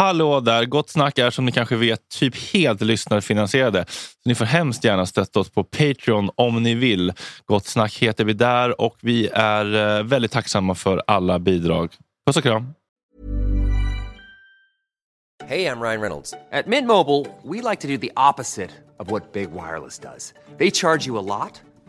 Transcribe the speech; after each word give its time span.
Hallå 0.00 0.40
där! 0.40 0.64
Gott 0.64 0.90
Snack 0.90 1.18
är 1.18 1.30
som 1.30 1.44
ni 1.44 1.52
kanske 1.52 1.76
vet 1.76 2.08
typ 2.08 2.52
helt 2.52 2.80
lyssnarfinansierade. 2.80 3.84
Så 3.88 4.28
ni 4.28 4.34
får 4.34 4.44
hemskt 4.44 4.84
gärna 4.84 5.06
stötta 5.06 5.40
oss 5.40 5.50
på 5.50 5.64
Patreon 5.64 6.30
om 6.34 6.62
ni 6.62 6.74
vill. 6.74 7.12
Gott 7.46 7.66
Snack 7.66 7.98
heter 7.98 8.24
vi 8.24 8.32
där 8.32 8.80
och 8.80 8.96
vi 9.00 9.28
är 9.32 9.98
eh, 9.98 10.04
väldigt 10.04 10.32
tacksamma 10.32 10.74
för 10.74 11.02
alla 11.06 11.38
bidrag. 11.38 11.92
Puss 12.26 12.36
och 12.36 12.42
kram! 12.42 12.74
Hej, 15.44 15.62
jag 15.62 15.82
Ryan 15.82 16.00
Reynolds. 16.00 16.30
På 16.30 16.70
Mint 16.70 16.86
Mobile, 16.86 17.26
we 17.42 17.70
like 17.70 17.82
to 17.82 17.88
do 17.88 17.98
the 17.98 18.10
opposite 18.30 18.70
of 18.98 19.10
what 19.10 19.32
Big 19.32 19.48
Wireless 19.50 19.98
does. 19.98 20.34
They 20.58 20.70
charge 20.70 21.06
you 21.08 21.18
a 21.18 21.22
lot, 21.22 21.60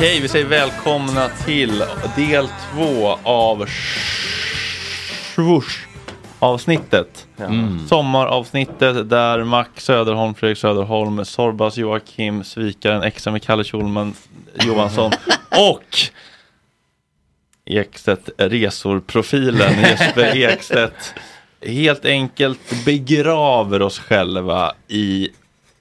Okej, 0.00 0.20
vi 0.20 0.28
säger 0.28 0.46
välkomna 0.46 1.28
till 1.28 1.84
del 2.16 2.48
två 2.72 3.18
av 3.22 3.66
Swoosh 5.34 5.78
avsnittet. 6.38 7.26
Sommaravsnittet 7.88 9.10
där 9.10 9.44
Max 9.44 9.84
Söderholm, 9.84 10.34
Fredrik 10.34 10.58
Söderholm, 10.58 11.24
Sorbas 11.24 11.76
Joakim, 11.76 12.44
Svikaren, 12.44 13.02
extra 13.02 13.32
med 13.32 13.42
Kalle 13.42 13.64
Schulman 13.64 14.14
Johansson 14.66 15.12
och 15.50 15.98
Ekstedt 17.64 18.30
Resor-profilen 18.36 19.80
Jesper 19.80 20.36
Ekstedt 20.50 21.14
helt 21.66 22.04
enkelt 22.04 22.84
begraver 22.84 23.82
oss 23.82 23.98
själva 23.98 24.72
i 24.88 25.28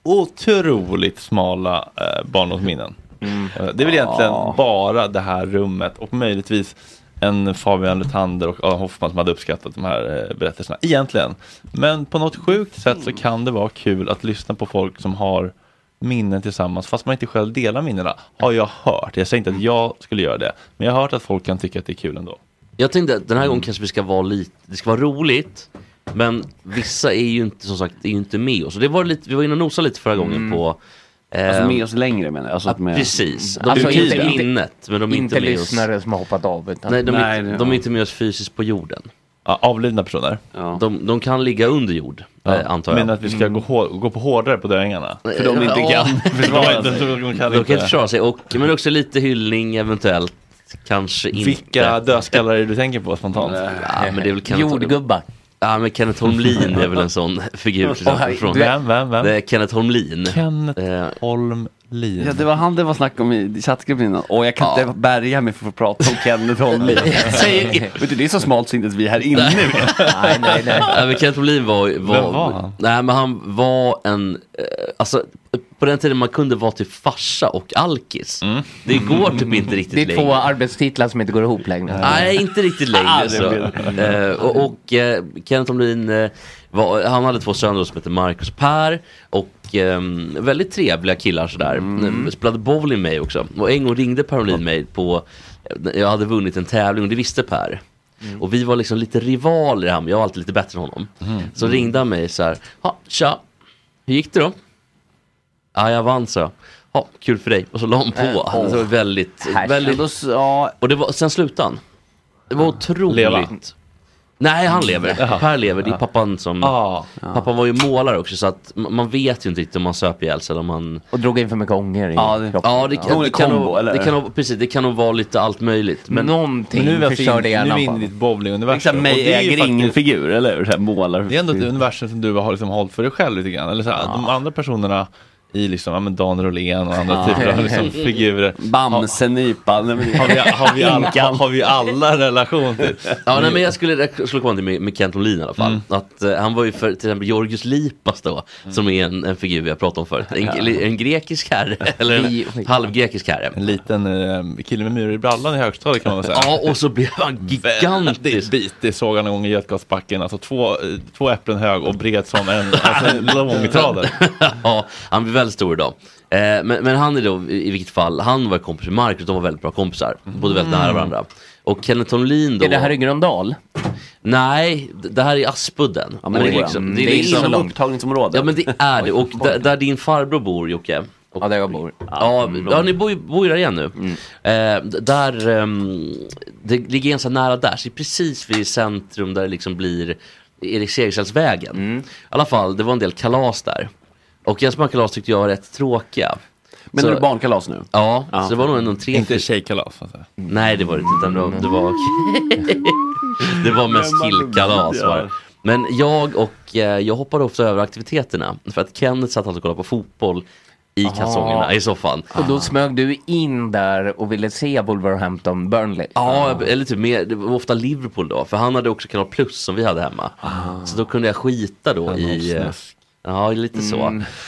otroligt 0.04 1.20
smala 1.20 1.90
eh, 1.96 2.26
barndomsminnen. 2.26 2.96
Eh, 3.20 3.66
Det 3.74 3.84
är 3.84 3.86
väl 3.86 3.94
egentligen 3.94 4.34
bara 4.58 5.08
det 5.08 5.20
här 5.20 5.46
rummet 5.46 5.98
och 5.98 6.14
möjligtvis 6.14 6.76
en 7.22 7.56
Fabian 7.56 8.00
Luthander 8.00 8.48
och 8.48 8.64
Adam 8.64 8.80
Hoffman 8.80 9.10
som 9.10 9.18
hade 9.18 9.32
uppskattat 9.32 9.76
de 9.76 9.84
här 9.84 10.28
eh, 10.30 10.38
berättelserna. 10.38 10.78
Egentligen. 10.82 11.36
Men 11.72 12.06
på 12.06 12.20
något 12.20 12.36
sjukt 12.36 12.82
sätt 12.82 13.04
så 13.04 13.14
kan 13.14 13.46
det 13.46 13.52
vara 13.52 13.70
kul 13.70 14.10
att 14.10 14.24
lyssna 14.24 14.56
på 14.56 14.66
folk 14.66 15.02
som 15.02 15.16
har 15.16 15.54
minnen 16.00 16.42
tillsammans 16.42 16.88
fast 16.88 17.06
man 17.06 17.14
inte 17.14 17.26
själv 17.26 17.54
delar 17.54 17.82
minnena. 17.82 18.16
Har 18.40 18.52
jag 18.52 18.70
hört. 18.84 19.18
Jag 19.18 19.28
säger 19.28 19.38
inte 19.38 19.50
att 19.50 19.62
jag 19.62 19.94
skulle 20.00 20.22
göra 20.22 20.38
det. 20.38 20.52
Men 20.78 20.86
jag 20.88 20.94
har 20.94 21.02
hört 21.02 21.14
att 21.14 21.24
folk 21.24 21.44
kan 21.46 21.58
tycka 21.58 21.80
att 21.80 21.86
det 21.86 21.92
är 21.92 21.96
kul 21.96 22.18
ändå. 22.18 22.38
Jag 22.78 22.92
tänkte 22.92 23.16
att 23.16 23.28
den 23.28 23.38
här 23.38 23.48
gången 23.48 23.62
kanske 23.62 23.82
vi 23.82 23.88
ska 23.88 24.02
vara 24.02 24.22
lite, 24.22 24.52
det 24.66 24.76
ska 24.76 24.90
vara 24.90 25.02
roligt. 25.02 25.70
Men 26.14 26.44
vissa 26.64 27.14
är 27.14 27.24
ju 27.28 27.42
inte 27.42 27.68
som 27.68 27.78
sagt 27.78 27.96
är 28.04 28.10
ju 28.10 28.16
inte 28.16 28.38
med 28.38 28.64
oss. 28.66 28.76
Och 28.76 28.82
det 28.82 28.88
var 28.88 29.04
lite, 29.04 29.30
vi 29.30 29.36
var 29.36 29.44
inne 29.44 29.52
och 29.54 29.58
nosade 29.58 29.88
lite 29.88 30.00
förra 30.00 30.16
gången 30.16 30.52
på 30.52 30.68
eh, 30.70 30.76
Alltså 31.36 31.64
med 31.68 31.84
oss 31.84 31.94
längre 31.94 32.32
menar 32.32 32.48
jag. 32.48 32.54
Alltså 32.54 32.70
ja, 32.70 32.72
att 32.74 32.80
med... 32.80 32.96
precis, 32.96 33.56
de 33.64 33.70
Alltså 33.70 33.88
är 33.88 33.92
inte 34.04 34.16
inte- 34.16 34.38
minnet 34.38 34.72
men 34.90 35.02
de 35.02 35.12
är 35.12 35.16
inte, 35.16 35.36
Inte 35.36 35.50
med 35.50 35.54
oss. 35.60 35.60
lyssnare 35.72 36.02
som 36.02 36.12
har 36.12 36.20
hoppat 36.20 36.46
av. 36.46 36.72
Utan 36.72 36.92
Nej, 36.92 37.04
de, 37.04 37.16
är, 37.16 37.20
Nej, 37.20 37.40
inte- 37.40 37.52
de 37.58 37.68
är 37.68 37.72
ja. 37.72 37.76
inte 37.76 37.90
med 37.90 38.02
oss 38.02 38.12
fysiskt 38.12 38.56
på 38.56 38.64
jorden. 38.64 39.02
Ja, 39.46 39.60
avlidna 39.62 40.04
personer. 40.04 40.38
Ja. 40.56 40.78
De, 40.82 41.06
de 41.06 41.20
kan 41.20 41.44
ligga 41.44 41.66
under 41.68 41.94
jord, 41.94 42.24
eh, 42.46 42.72
antar 42.72 42.92
jag. 42.92 43.00
Men 43.00 43.10
att 43.10 43.22
vi 43.22 43.30
ska 43.30 43.48
gå, 43.48 43.60
hår, 43.60 43.88
gå 43.88 44.10
på 44.10 44.20
hårdare 44.20 44.58
på 44.58 44.68
döingarna. 44.68 45.18
För 45.24 45.44
de 45.44 45.64
inte 45.64 45.80
Ja. 45.80 45.90
kan 46.06 46.20
För 46.22 46.30
försvara 46.30 46.82
de, 46.82 46.90
sig. 46.98 47.08
de, 47.08 47.38
kan 47.38 47.52
De 47.52 47.64
kan 47.64 47.72
inte 47.76 47.78
försvara 47.78 48.08
sig, 48.08 48.22
och, 48.22 48.38
men 48.56 48.72
också 48.72 48.90
lite 48.90 49.20
hyllning 49.20 49.76
eventuellt. 49.76 50.34
Kanske 50.88 51.30
inte. 51.30 51.44
Vilka 51.44 52.00
dödskallar 52.00 52.54
är 52.54 52.60
det 52.60 52.66
du 52.66 52.76
tänker 52.76 53.00
på 53.00 53.16
spontant? 53.16 53.54
Ja, 53.58 53.70
men 54.12 54.16
det 54.16 54.30
är 54.30 54.34
väl 54.34 54.60
Jordgubbar. 54.60 55.22
Ja, 55.60 55.78
men 55.78 55.92
Kenneth 55.92 56.22
Holmlin 56.22 56.78
är 56.80 56.88
väl 56.88 56.98
en 57.00 57.10
sån 57.10 57.42
figur 57.54 57.94
till 57.94 58.08
exempel. 58.08 58.36
Från, 58.36 58.58
Vem, 58.60 58.88
vem, 58.88 59.10
vem? 59.10 59.26
det 59.26 59.36
är 59.36 59.42
Kenneth 59.42 59.74
Holmlin. 59.74 60.26
Kenneth 60.34 60.84
Eh, 60.84 61.06
Holmlin. 61.22 62.24
Ja, 62.26 62.34
det 62.38 62.46
var 62.46 62.56
han 62.56 62.76
det 62.76 62.84
var 62.84 62.94
snack 62.94 63.20
om 63.20 63.32
i 63.34 63.62
chattgruppen 63.62 64.06
innan. 64.06 64.22
Och 64.30 64.46
jag 64.46 64.56
kan 64.56 64.68
Ja. 64.78 64.82
inte 64.84 65.00
bärga 65.00 65.42
mig 65.42 65.54
för 65.54 65.66
att 65.68 65.74
få 65.74 65.78
prata 65.78 66.10
om 66.10 66.16
Kenneth 66.24 66.62
Holmlin. 66.62 66.98
Säger- 67.34 67.90
Vet 68.00 68.10
du, 68.10 68.16
det 68.16 68.24
är 68.24 68.30
så 68.30 68.40
smalt 68.40 68.70
syntes 68.70 68.94
vi 68.94 69.08
här 69.08 69.20
inne. 69.20 69.44
Nej, 70.00 70.38
nej, 70.42 70.62
nej. 70.66 70.82
Ja, 70.98 71.06
men 71.06 71.16
Kenneth 71.16 71.38
Holmlin 71.40 71.66
var, 71.66 71.76
var, 71.78 71.90
Vem 72.22 72.34
var 72.34 72.52
han? 72.52 72.74
Nej 72.78 73.04
men 73.04 73.16
han 73.16 73.42
var 73.44 73.96
en, 74.04 74.36
eh, 74.36 74.64
alltså 74.98 75.24
på 75.80 75.86
den 75.86 75.98
tiden 76.00 76.18
man 76.18 76.30
kunde 76.30 76.56
vara 76.56 76.72
till 76.72 76.86
farsa 76.86 77.50
och 77.50 77.74
alkis. 77.76 78.42
Mm. 78.42 78.62
Det 78.84 78.98
går 78.98 79.30
typ 79.40 79.54
inte 79.54 79.76
riktigt 79.76 79.96
Det 79.96 80.02
är 80.02 80.06
längre. 80.06 80.22
två 80.22 80.34
arbetstitlar 80.34 81.08
som 81.08 81.22
inte 81.22 81.34
går 81.34 81.44
ihop 81.44 81.68
längre. 81.68 82.00
Nej, 82.02 82.36
inte 82.36 82.62
riktigt 82.62 82.90
längre 82.90 83.10
Ah, 83.10 83.30
så. 83.30 83.54
Eh, 84.02 84.32
och 84.32 84.66
och 84.66 84.94
eh, 84.94 85.24
Kenneth 85.46 85.72
Holmlin, 85.72 86.10
eh, 86.10 86.30
var, 86.70 87.04
han 87.04 87.24
hade 87.26 87.40
två 87.40 87.54
söner 87.54 87.84
som 87.84 87.98
heter 87.98 88.10
Marcus 88.10 88.50
och 88.50 88.58
Per. 88.58 89.02
Och 89.30 89.50
ehm, 89.76 90.38
väldigt 90.40 90.72
trevliga 90.72 91.16
killar 91.16 91.48
sådär. 91.48 91.76
Mm. 91.76 92.32
Spelade 92.32 92.58
bowling 92.60 93.02
med 93.02 93.12
mig 93.12 93.20
också. 93.20 93.48
Och 93.58 93.72
en 93.72 93.84
gång 93.84 93.96
ringde 93.96 94.24
Per 94.24 94.38
Holmlin 94.38 94.64
mig 94.64 94.86
på, 94.86 95.24
jag 95.96 96.10
hade 96.10 96.26
vunnit 96.26 96.58
en 96.58 96.66
tävling 96.66 97.04
och 97.04 97.10
det 97.10 97.16
visste 97.16 97.44
Per. 97.44 97.82
Och 98.40 98.54
vi 98.54 98.64
var 98.64 98.76
liksom 98.76 98.98
lite 98.98 99.20
rivaler 99.20 99.88
han, 99.92 100.08
jag 100.08 100.18
var 100.18 100.24
alltid 100.24 100.38
lite 100.38 100.54
bättre 100.54 100.80
än 100.80 100.82
honom. 100.82 101.08
Så 101.54 101.68
ringde 101.68 101.98
han 102.00 102.10
mig 102.10 102.30
så 102.30 102.44
här, 102.44 102.58
ja, 102.82 102.98
tja, 103.08 103.40
hur 104.06 104.14
gick 104.14 104.34
det 104.34 104.40
då? 104.40 104.52
Ja, 105.80 105.92
jag 105.92 106.04
vann 106.04 106.28
så. 106.28 106.52
Ja, 106.94 107.08
kul 107.20 107.38
för 107.38 107.50
dig. 107.50 107.66
Och 107.72 107.80
så 107.80 107.86
la 107.88 107.98
han 107.98 108.12
på. 108.12 108.22
Äh, 108.58 108.64
det 108.70 108.76
var 108.78 108.84
väldigt, 108.84 109.48
Här. 109.56 109.68
väldigt 109.68 110.24
ja, 110.24 110.72
och 110.80 110.90
det 110.90 110.96
var, 110.96 111.12
sen 111.12 111.30
slutade 111.30 111.64
han. 111.70 111.80
Det 112.50 112.56
var 112.56 112.66
otroligt. 112.68 113.16
Leva. 113.16 113.48
Nej, 114.42 114.68
han 114.68 114.86
lever. 114.86 115.16
Jaha. 115.20 115.40
Per 115.40 115.58
lever. 115.58 115.84
Det 115.84 115.90
är 115.90 115.98
pappan 115.98 116.38
som... 116.38 116.64
Ah, 116.64 117.06
Pappan 117.34 117.58
var 117.58 117.66
ju 117.66 117.74
målare 117.74 118.18
också 118.18 118.36
så 118.38 118.48
att 118.48 118.74
ma- 118.76 118.90
man 118.90 119.10
vet 119.10 119.46
ju 119.46 119.50
inte 119.50 119.62
riktigt 119.62 119.76
om 119.76 119.82
man 119.82 119.94
söp 119.94 120.24
ihjäl 120.24 120.42
sig 120.42 120.54
eller 120.54 120.60
om 120.60 120.66
man... 120.66 121.02
Och 121.10 121.20
drog 121.20 121.40
in 121.40 121.50
för 121.50 121.56
mycket 121.56 121.76
ånger 121.76 122.10
i 122.10 122.14
Ja, 122.14 122.38
det- 122.38 122.52
kroppen. 122.52 122.72
Ja, 122.72 122.88
det, 122.88 122.98
Hon 123.02 123.20
är 123.22 123.24
det, 123.24 123.30
kan 123.30 123.50
kombo, 123.50 123.76
nog, 123.82 123.86
det 123.86 123.98
kan 124.04 124.14
nog, 124.14 124.36
precis, 124.36 124.58
det 124.60 124.68
kan 124.68 124.84
nog 124.84 124.96
vara 124.96 125.12
lite 125.12 125.42
allt 125.42 125.60
möjligt. 125.62 126.10
Men 126.10 126.26
Någonting 126.26 126.86
men 126.86 127.00
nu 127.00 127.10
förstörde 127.10 127.50
in, 127.50 127.54
nu 127.54 127.60
är 127.60 127.66
hjärnan 127.66 127.78
vi 127.78 127.84
inne 127.84 127.98
i 127.98 128.00
ditt 128.08 128.12
bowlinguniversum. 128.16 128.96
Och 128.96 129.02
mig 129.04 129.16
det 129.16 129.34
är 129.34 129.42
ju 129.42 129.50
äger 129.52 129.66
ingen 129.68 129.88
faktiskt- 129.90 130.08
figur, 130.08 130.30
eller 130.30 130.58
hur? 130.58 130.66
Så 130.66 130.72
här, 130.72 130.78
målar. 130.78 131.22
Det 131.22 131.36
är 131.36 131.40
ändå 131.40 131.54
ett 131.54 131.64
universum 131.64 132.10
som 132.10 132.22
du 132.22 132.34
har 132.34 132.52
liksom 132.52 132.70
hållit 132.70 132.94
för 132.94 133.04
dig 133.04 133.12
själv 133.12 133.38
lite 133.38 133.50
grann. 133.52 133.70
Eller 133.70 133.84
så 133.84 133.90
här, 133.90 134.04
De 134.14 134.26
andra 134.26 134.52
personerna 134.52 135.08
i 135.54 135.68
liksom, 135.68 135.94
ja, 135.94 136.00
men 136.00 136.16
Dan 136.16 136.44
Rolén 136.44 136.88
och 136.88 136.94
andra 136.96 137.26
typer 137.28 137.48
av 137.48 137.60
liksom, 137.64 137.92
figurer. 137.92 138.54
Bamse-nypa. 138.58 139.82
Nej, 139.82 139.96
men 139.96 140.12
det- 140.12 140.18
Har 140.18 140.28
vi, 140.28 140.38
har, 140.38 140.74
vi 140.76 140.84
alla, 140.84 141.38
har 141.38 141.50
vi 141.50 141.64
alla 141.64 142.18
relation 142.18 142.76
till? 142.76 142.96
Ja, 143.26 143.40
nej, 143.42 143.52
men 143.54 143.62
jag 143.62 143.74
skulle 143.74 144.10
jag 144.18 144.30
slå 144.30 144.40
kvar 144.40 144.56
till 144.56 144.64
med, 144.64 144.82
med 144.82 144.98
Kent 144.98 145.16
Olin 145.16 145.40
i 145.40 145.44
alla 145.44 145.54
fall. 145.54 145.80
Att, 145.88 146.22
eh, 146.24 146.36
han 146.36 146.54
var 146.54 146.64
ju 146.64 146.72
för 146.72 146.88
till 146.88 146.96
exempel 147.10 147.28
Georgios 147.28 147.66
Lipas 147.66 148.22
då, 148.22 148.44
som 148.72 148.90
är 148.90 149.06
en, 149.06 149.26
en 149.26 149.36
figur 149.36 149.62
vi 149.62 149.70
har 149.70 149.78
pratat 149.78 149.98
om 149.98 150.06
förut. 150.06 150.26
En, 150.30 150.68
en 150.84 150.98
grekisk 150.98 151.52
herre, 151.52 151.76
eller 151.98 152.18
en 152.58 152.66
halvgrekisk 152.66 153.28
herre. 153.28 153.52
En 153.56 153.66
liten 153.66 154.06
eh, 154.30 154.64
kille 154.66 154.84
med 154.84 154.92
myror 154.94 155.14
i 155.14 155.18
brallan 155.18 155.56
i 155.56 155.58
högstadiet 155.58 156.04
kan 156.04 156.12
man 156.16 156.22
väl 156.22 156.32
säga. 156.36 156.40
Ja, 156.46 156.70
och 156.70 156.78
så 156.78 156.90
blev 156.90 157.10
han 157.12 157.38
gigantisk. 157.48 158.52
bitig 158.52 158.96
såg 158.96 159.16
han 159.18 159.26
en 159.26 159.32
gång 159.32 159.46
i 159.46 159.50
Götgatsbacken. 159.50 160.22
Alltså 160.22 160.38
två, 160.38 160.70
eh, 160.72 160.78
två 161.18 161.30
äpplen 161.30 161.58
hög 161.58 161.84
och 161.84 161.96
bred 161.96 162.28
som 162.28 162.50
en, 162.50 162.66
alltså, 162.84 163.36
långtradare. 163.38 164.10
ja, 164.64 164.86
han 165.10 165.24
blev 165.24 165.39
väldigt 165.40 165.54
stor 165.54 165.74
idag. 165.74 165.94
Eh, 166.30 166.38
men, 166.40 166.68
men 166.68 166.96
han 166.96 167.18
är 167.18 167.22
då 167.22 167.44
i, 167.50 167.68
i 167.68 167.72
vilket 167.72 167.90
fall, 167.94 168.20
han 168.20 168.50
var 168.50 168.58
kompis 168.58 168.86
med 168.88 168.94
Marcus, 168.96 169.26
de 169.26 169.36
var 169.36 169.42
väldigt 169.44 169.62
bra 169.62 169.72
kompisar. 169.72 170.18
Bodde 170.24 170.54
väldigt 170.56 170.72
nära 170.72 170.94
varandra. 170.94 171.26
Och 171.64 171.80
Kenneth 171.86 172.10
Thornlin 172.10 172.58
då. 172.58 172.66
Är 172.66 172.70
det 172.70 172.78
här 172.78 172.90
i 172.90 172.98
Gröndal? 172.98 173.56
Nej, 174.22 174.92
det 175.12 175.24
här 175.24 175.38
är 175.38 175.50
Aspudden. 175.50 176.18
Ja, 176.24 176.30
men 176.30 176.42
det, 176.44 176.50
är 176.50 176.58
liksom, 176.58 176.96
det 176.96 177.02
är 177.04 177.10
liksom 177.18 177.52
långt. 177.52 177.72
upptagningsområde. 177.72 178.38
Ja 178.38 178.44
men 178.44 178.56
det 178.56 178.66
är 178.80 179.04
det. 179.04 179.12
Och 179.12 179.30
där, 179.44 179.60
där 179.60 179.78
din 179.78 179.98
farbror 179.98 180.40
bor 180.40 180.70
Jocke. 180.70 181.04
Och, 181.32 181.44
Ja, 181.44 181.48
där 181.48 181.58
jag 181.58 181.72
bor. 181.72 181.94
Ja, 182.00 182.52
ja 182.72 182.82
ni 182.82 182.94
bor 182.94 183.16
bor 183.16 183.46
ju 183.46 183.50
där 183.50 183.58
igen 183.58 183.76
nu. 183.76 183.84
Eh, 184.52 184.84
d- 184.84 185.00
där, 185.02 185.48
ehm, 185.50 186.14
det 186.64 186.78
ligger 186.78 187.10
ganska 187.10 187.30
nära 187.30 187.58
där, 187.58 187.76
så 187.76 187.84
det 187.84 187.94
är 187.94 187.96
precis 187.98 188.50
vid 188.50 188.68
centrum 188.68 189.34
där 189.34 189.42
det 189.42 189.48
liksom 189.48 189.76
blir 189.76 190.18
Erik 190.62 190.90
Segerstedtsvägen. 190.90 192.00
I 192.00 192.04
alla 192.30 192.46
fall, 192.46 192.78
det 192.78 192.84
var 192.84 192.94
en 192.94 193.00
del 193.00 193.12
kalas 193.12 193.62
där. 193.62 193.90
Och 194.50 194.64
Jens 194.64 194.76
kalas 194.76 195.12
tyckte 195.12 195.32
jag 195.32 195.40
var 195.40 195.48
rätt 195.48 195.74
tråkiga. 195.74 196.38
Men 196.92 197.02
Så- 197.02 197.10
är 197.10 197.16
det 197.16 197.22
barnkalas 197.22 197.70
nu? 197.70 197.84
Ja, 197.92 198.26
så 198.32 198.50
det 198.50 198.56
var 198.56 198.68
nog 198.68 198.78
en 198.78 198.96
tre, 198.98 199.16
Inte 199.16 199.40
tjejkalas. 199.40 199.96
Alltså. 200.00 200.18
Nej 200.36 200.78
det 200.78 200.86
var 200.86 200.98
det 200.98 201.02
inte, 201.02 201.14
utan 201.22 201.34
det 201.34 201.40
var, 201.40 201.52
det 201.62 201.68
var, 201.68 201.94
det 203.64 203.72
var 203.72 203.88
mest 203.88 204.14
killkalas 204.24 205.02
var 205.02 205.18
det. 205.18 205.30
Men 205.64 205.86
jag 205.90 206.36
och 206.36 206.76
eh, 206.76 207.00
jag 207.00 207.16
hoppade 207.16 207.44
ofta 207.44 207.64
över 207.64 207.84
aktiviteterna 207.84 208.56
för 208.66 208.82
att 208.82 208.98
Kenneth 208.98 209.34
satt 209.34 209.48
alltid 209.48 209.58
och 209.58 209.62
kollade 209.62 209.78
på 209.78 209.84
fotboll 209.84 210.44
i 210.96 211.06
kalsongerna 211.06 211.74
i 211.74 211.82
soffan. 211.82 212.24
Och 212.36 212.44
då 212.48 212.60
smög 212.60 212.96
du 212.96 213.18
in 213.26 213.72
där 213.72 214.20
och 214.20 214.32
ville 214.32 214.50
se 214.50 214.82
Wolverhampton 214.82 215.70
Burnley. 215.70 216.08
Ja, 216.14 216.60
eller 216.68 216.86
typ 216.86 216.98
mer, 217.00 217.26
det 217.26 217.36
var 217.36 217.56
ofta 217.56 217.74
Liverpool 217.74 218.28
då, 218.30 218.46
för 218.46 218.58
han 218.58 218.76
hade 218.76 218.90
också 218.90 219.08
Kanal 219.08 219.28
Plus 219.28 219.62
som 219.62 219.76
vi 219.76 219.84
hade 219.86 220.02
hemma. 220.02 220.32
Så 220.86 220.98
då 220.98 221.06
kunde 221.06 221.28
jag 221.28 221.36
skita 221.36 221.94
då 221.94 222.18
i... 222.18 222.56
eh, 222.56 222.62
snusk. 222.64 222.96
Ja, 223.30 223.52
lite 223.52 223.82
så. 223.82 223.98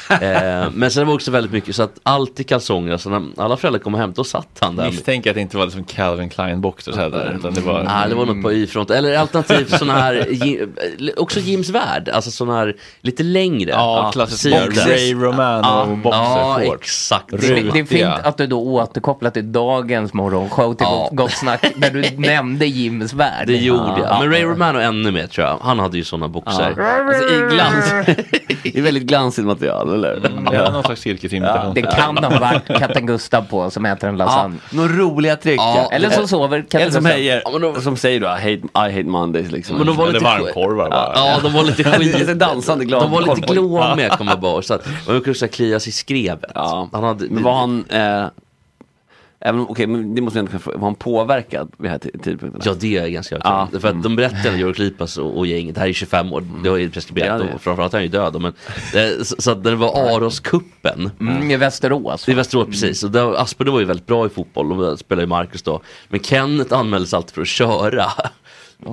Eh, 0.10 0.69
men 0.74 0.92
sen 0.92 1.06
var 1.07 1.12
det 1.13 1.16
också 1.16 1.31
väldigt 1.31 1.51
mycket 1.51 1.75
så 1.75 1.83
att 1.83 2.00
alltid 2.04 2.48
kalsonger, 2.48 2.98
så 2.98 3.10
när 3.10 3.22
alla 3.38 3.57
föräldrar 3.57 3.80
kom 3.80 3.94
hem 3.94 4.13
då 4.16 4.24
satt 4.24 4.48
han 4.60 4.75
där. 4.75 4.86
Misstänker 4.86 5.30
att 5.30 5.36
det 5.36 5.42
inte 5.42 5.57
var 5.57 5.66
liksom 5.66 5.83
Calvin 5.83 6.30
Klein 6.30 6.62
boxers 6.62 6.95
här 6.95 7.10
där, 7.10 7.36
utan 7.39 7.54
det 7.54 7.62
var... 7.62 7.83
Nej, 7.83 8.10
det 8.10 8.16
var 8.16 8.25
något 8.25 8.44
på 8.44 8.51
Y-front. 8.51 8.92
Eller 8.92 9.18
alternativt 9.18 9.69
sådana 9.69 10.00
här, 10.00 10.25
gi- 10.30 10.68
också 11.18 11.39
Jims 11.39 11.69
värld, 11.69 12.10
alltså 12.10 12.31
sådana 12.31 12.57
här 12.60 12.75
lite 13.01 13.24
längre. 13.24 13.69
Ja, 13.69 14.10
klassiska 14.13 14.50
sidor. 14.50 14.88
Ray 14.89 15.13
Romano 15.13 15.95
boxer 15.95 16.19
Ja, 16.19 16.60
shorts. 16.66 16.81
exakt. 16.81 17.25
Det, 17.31 17.38
det 17.72 17.80
är 17.80 17.86
fint 17.86 18.25
att 18.25 18.38
du 18.38 18.48
då 18.48 18.60
återkopplar 18.62 19.30
till 19.30 19.51
dagens 19.51 20.13
morgonshow 20.13 20.74
till 20.74 20.86
Ja. 20.89 21.10
Gott 21.12 21.31
Snack 21.31 21.66
när 21.75 21.89
du 21.89 22.01
nämnde 22.18 22.66
Jims 22.66 23.13
värld. 23.13 23.48
Det 23.48 23.56
gjorde 23.57 24.00
jag. 24.04 24.19
Men 24.19 24.31
Ray 24.31 24.44
Romano 24.44 24.80
ännu 24.80 25.12
mer 25.12 25.27
tror 25.27 25.48
jag. 25.48 25.57
Han 25.62 25.80
hade 25.80 25.98
ju 25.98 26.04
sådana 26.04 26.27
boxer. 26.27 26.80
Alltså, 26.81 27.24
I 27.34 27.56
glans. 27.56 28.07
det 28.74 28.80
är 28.80 28.84
väldigt 28.84 29.04
glansigt 29.04 29.48
material, 29.48 29.94
eller? 29.94 30.20
Ja, 30.54 30.72
någon 30.72 30.84
slags 30.84 31.02
cirkusimitation. 31.02 31.74
Det 31.74 31.82
kan 31.82 32.18
ha 32.18 32.30
varit 32.40 32.68
katten 32.80 33.06
Gustav 33.06 33.42
på 33.42 33.70
som 33.70 33.86
äter 33.86 34.10
en 34.10 34.18
Ja, 34.20 34.26
lasagne. 34.26 34.58
några 34.70 34.90
roliga 34.94 35.36
trick. 35.36 35.60
Ja, 35.60 35.90
Eller 35.92 36.10
så 36.10 36.28
sover 36.28 36.62
katten 36.62 36.82
Eller 36.82 36.92
som, 36.92 37.02
Gustav. 37.04 37.18
hejer, 37.18 37.42
Ja, 37.46 37.52
men 37.52 37.62
då- 37.62 37.82
som 37.82 37.98
säger 37.98 38.20
då, 38.20 38.28
I 38.28 38.30
hate, 38.30 38.52
I 38.90 38.94
hate 38.96 39.04
Mondays 39.04 39.52
liksom. 39.52 39.78
Men 39.78 39.88
de 39.88 39.96
var 39.98 40.04
Eller 40.04 40.14
lite 40.14 40.26
varmkorvar 40.26 40.90
bara. 40.90 41.12
Ja, 41.16 41.40
de 41.44 41.54
var 41.54 41.64
lite 41.64 41.84
Det 41.84 41.90
är 41.90 42.00
skit. 42.26 42.40
dansande 42.40 42.86
glad. 42.86 43.02
De 43.04 43.12
var 43.12 43.36
lite 43.36 43.54
glåmiga 43.54 44.10
kommer 44.10 44.32
jag 44.32 44.40
bara 44.42 44.62
så 44.62 44.74
att 44.74 44.88
Man 45.08 45.22
kunde 45.22 45.48
klia 45.48 45.80
sig 45.80 45.90
i 45.90 45.94
skrevet. 45.94 46.52
Ja. 46.56 46.90
Han 46.92 47.04
hade, 47.04 47.26
Men 47.30 47.44
var 47.44 47.54
han, 47.54 47.86
eh, 47.90 48.26
även, 49.42 49.62
okej, 49.62 49.88
men 49.88 50.16
det 50.16 50.22
måste 50.22 50.40
inte 50.40 50.50
kunna 50.50 50.60
fråga, 50.60 50.78
var 50.78 50.88
han 50.88 50.96
påverkad 50.96 51.72
vid 51.78 51.92
den 51.92 51.92
här 51.92 52.00
tidpunkten? 52.24 52.62
Ja 52.66 52.74
det 52.80 52.98
är 52.98 53.08
ganska 53.08 53.36
övertygad 53.36 53.76
om. 53.76 53.82
För 53.82 53.88
att 53.88 54.04
de 54.04 54.16
berättade 54.16 54.58
Georg 54.58 54.74
Lipas 54.84 55.18
och, 55.18 55.38
och 55.38 55.48
gänget, 55.48 55.76
det 55.76 55.82
här 55.82 55.88
är 55.88 55.94
25 55.94 56.34
år, 56.34 56.44
det 56.64 56.70
har 56.70 56.78
ju 56.78 56.90
preskriberat 56.90 57.42
Ja, 57.42 57.48
det 57.48 57.54
och 57.54 57.62
framförallt 57.62 57.94
är 57.94 57.98
han 57.98 58.04
ju 58.04 58.10
död. 58.10 58.42
Men, 58.42 58.54
eh, 58.96 59.24
så, 59.24 59.36
så 59.42 59.52
att 59.52 59.64
när 59.64 59.72
det 59.72 59.78
var 59.78 60.16
Aroskuppen 60.16 61.12
Mm, 61.20 61.52
I 61.52 61.58
Västerås. 61.58 62.30
i 62.30 62.34
Västerås 62.34 62.66
precis, 62.68 63.04
och 63.04 63.12
där, 63.12 63.42
Asperger 63.42 63.72
var 63.72 63.80
ju 63.80 63.86
väldigt 63.86 64.08
bra 64.08 64.26
i 64.26 64.30
fotboll 64.30 64.72
och 64.72 65.00
spelade 65.00 65.24
ju 65.24 65.28
Marcus 65.28 65.62
då. 65.62 65.82
Men 66.10 66.20
Kenneth 66.20 66.74
anmäldes 66.74 67.14
alltid 67.14 67.32
för 67.36 67.42
att 67.42 67.48
köra. 67.48 68.06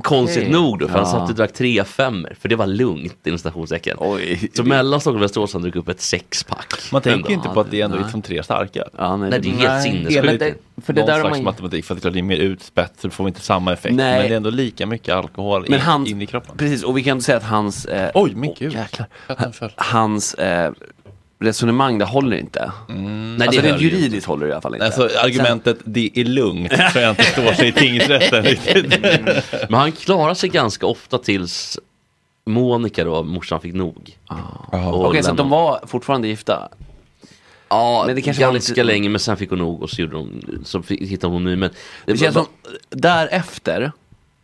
Konstigt 0.03 0.51
nog 0.51 0.79
då, 0.79 0.89
för 0.89 0.95
han 0.99 1.07
satt 1.07 1.31
och 1.31 1.35
drack 1.35 1.53
tre 1.53 1.85
femmer 1.85 2.37
för 2.41 2.49
det 2.49 2.57
var 2.57 2.67
lugnt 2.67 3.27
inom 3.27 3.39
stationstecken. 3.39 3.97
Oj. 4.01 4.51
Så 4.55 4.65
mellan 4.65 5.01
Stockholm 5.01 5.17
och 5.17 5.23
Västerås 5.25 5.53
han 5.53 5.63
druckit 5.63 5.81
upp 5.83 5.89
ett 5.89 6.01
sexpack. 6.01 6.75
Man 6.93 7.03
tänker 7.03 7.29
ju 7.29 7.35
inte 7.35 7.49
på 7.49 7.61
att 7.61 7.71
det 7.71 7.81
är 7.81 7.85
ändå 7.85 7.99
liksom 7.99 8.23
tre 8.23 8.43
starka. 8.43 8.85
Ja, 8.99 9.17
nej, 9.17 9.31
Nej 9.31 9.41
det 9.41 9.49
är 9.49 9.53
helt 9.53 9.83
sinnessjukt. 9.83 10.59
För 10.83 10.93
det 10.93 11.01
Någon 11.01 11.07
där 11.09 11.21
slags 11.21 11.37
man 11.37 11.45
matematik, 11.45 11.85
för 11.85 11.95
att 11.95 11.97
det 11.97 12.01
är 12.01 12.03
klart 12.03 12.13
det 12.13 12.21
är 12.21 12.23
mer 12.23 12.37
utspätt 12.37 12.93
så 12.99 13.11
får 13.11 13.25
vi 13.25 13.29
inte 13.29 13.41
samma 13.41 13.73
effekt. 13.73 13.95
Nej. 13.95 14.19
Men 14.19 14.29
det 14.29 14.35
är 14.35 14.37
ändå 14.37 14.51
lika 14.51 14.87
mycket 14.87 15.15
alkohol 15.15 15.63
Men 15.69 15.75
in, 15.75 15.81
hans, 15.81 16.09
in 16.11 16.23
i 16.23 16.27
kroppen. 16.27 16.57
precis, 16.57 16.83
och 16.83 16.99
vi 16.99 17.03
kan 17.03 17.21
säga 17.21 17.37
att 17.37 17.45
hans, 17.45 17.85
eh, 17.85 18.11
Oj, 18.15 18.33
men 18.35 18.55
gud. 18.59 18.73
jäklar. 18.73 19.07
Hans 19.77 20.35
eh, 20.35 20.73
resonemang, 21.41 21.99
det 21.99 22.05
håller 22.05 22.37
inte. 22.37 22.73
Nej, 22.89 23.49
alltså 23.49 23.61
det 23.63 23.69
rent 23.69 23.81
juridiskt 23.83 24.27
håller 24.27 24.47
det 24.47 24.51
i 24.51 24.53
alla 24.53 24.61
fall 24.61 24.75
inte. 24.75 24.87
Alltså 24.87 25.03
argumentet 25.25 25.79
det 25.85 26.11
är 26.15 26.25
lugnt 26.25 26.71
tror 26.93 27.03
jag 27.03 27.11
inte 27.11 27.23
står 27.23 27.53
sig 27.53 27.69
i 27.69 27.73
tingsrätten 27.73 28.43
riktigt. 28.43 29.01
Men 29.69 29.75
han 29.81 29.93
klarar 29.93 30.35
sig 30.35 30.49
ganska 30.49 30.87
ofta 30.87 31.19
tills 31.19 31.79
Monica 32.47 33.05
då, 33.05 33.23
morsan 33.23 33.61
fick 33.61 33.75
nog. 33.75 34.17
Och 34.73 35.07
Okej, 35.07 35.23
så 35.23 35.31
att 35.31 35.37
de 35.37 35.49
var 35.51 35.81
fortfarande 35.87 36.29
gifta? 36.29 36.69
Ja, 37.69 38.05
Men 38.07 38.17
det 38.17 38.23
kanske 38.23 38.47
var 38.47 38.53
ganska 38.53 38.73
lite- 38.73 38.83
länge 38.85 39.09
men 39.09 39.21
sen 39.21 39.37
fick 39.37 39.51
hon 39.51 39.59
nog 39.59 39.83
och 39.83 39.91
så, 39.91 40.01
gjorde 40.03 40.17
hon, 40.17 40.61
så 40.65 40.83
hittade 40.89 41.33
hon 41.33 41.45
ny. 41.45 41.57
Men 41.57 41.71
Det 42.07 42.17
känns 42.17 42.35
som, 42.35 42.47
därefter 42.91 43.93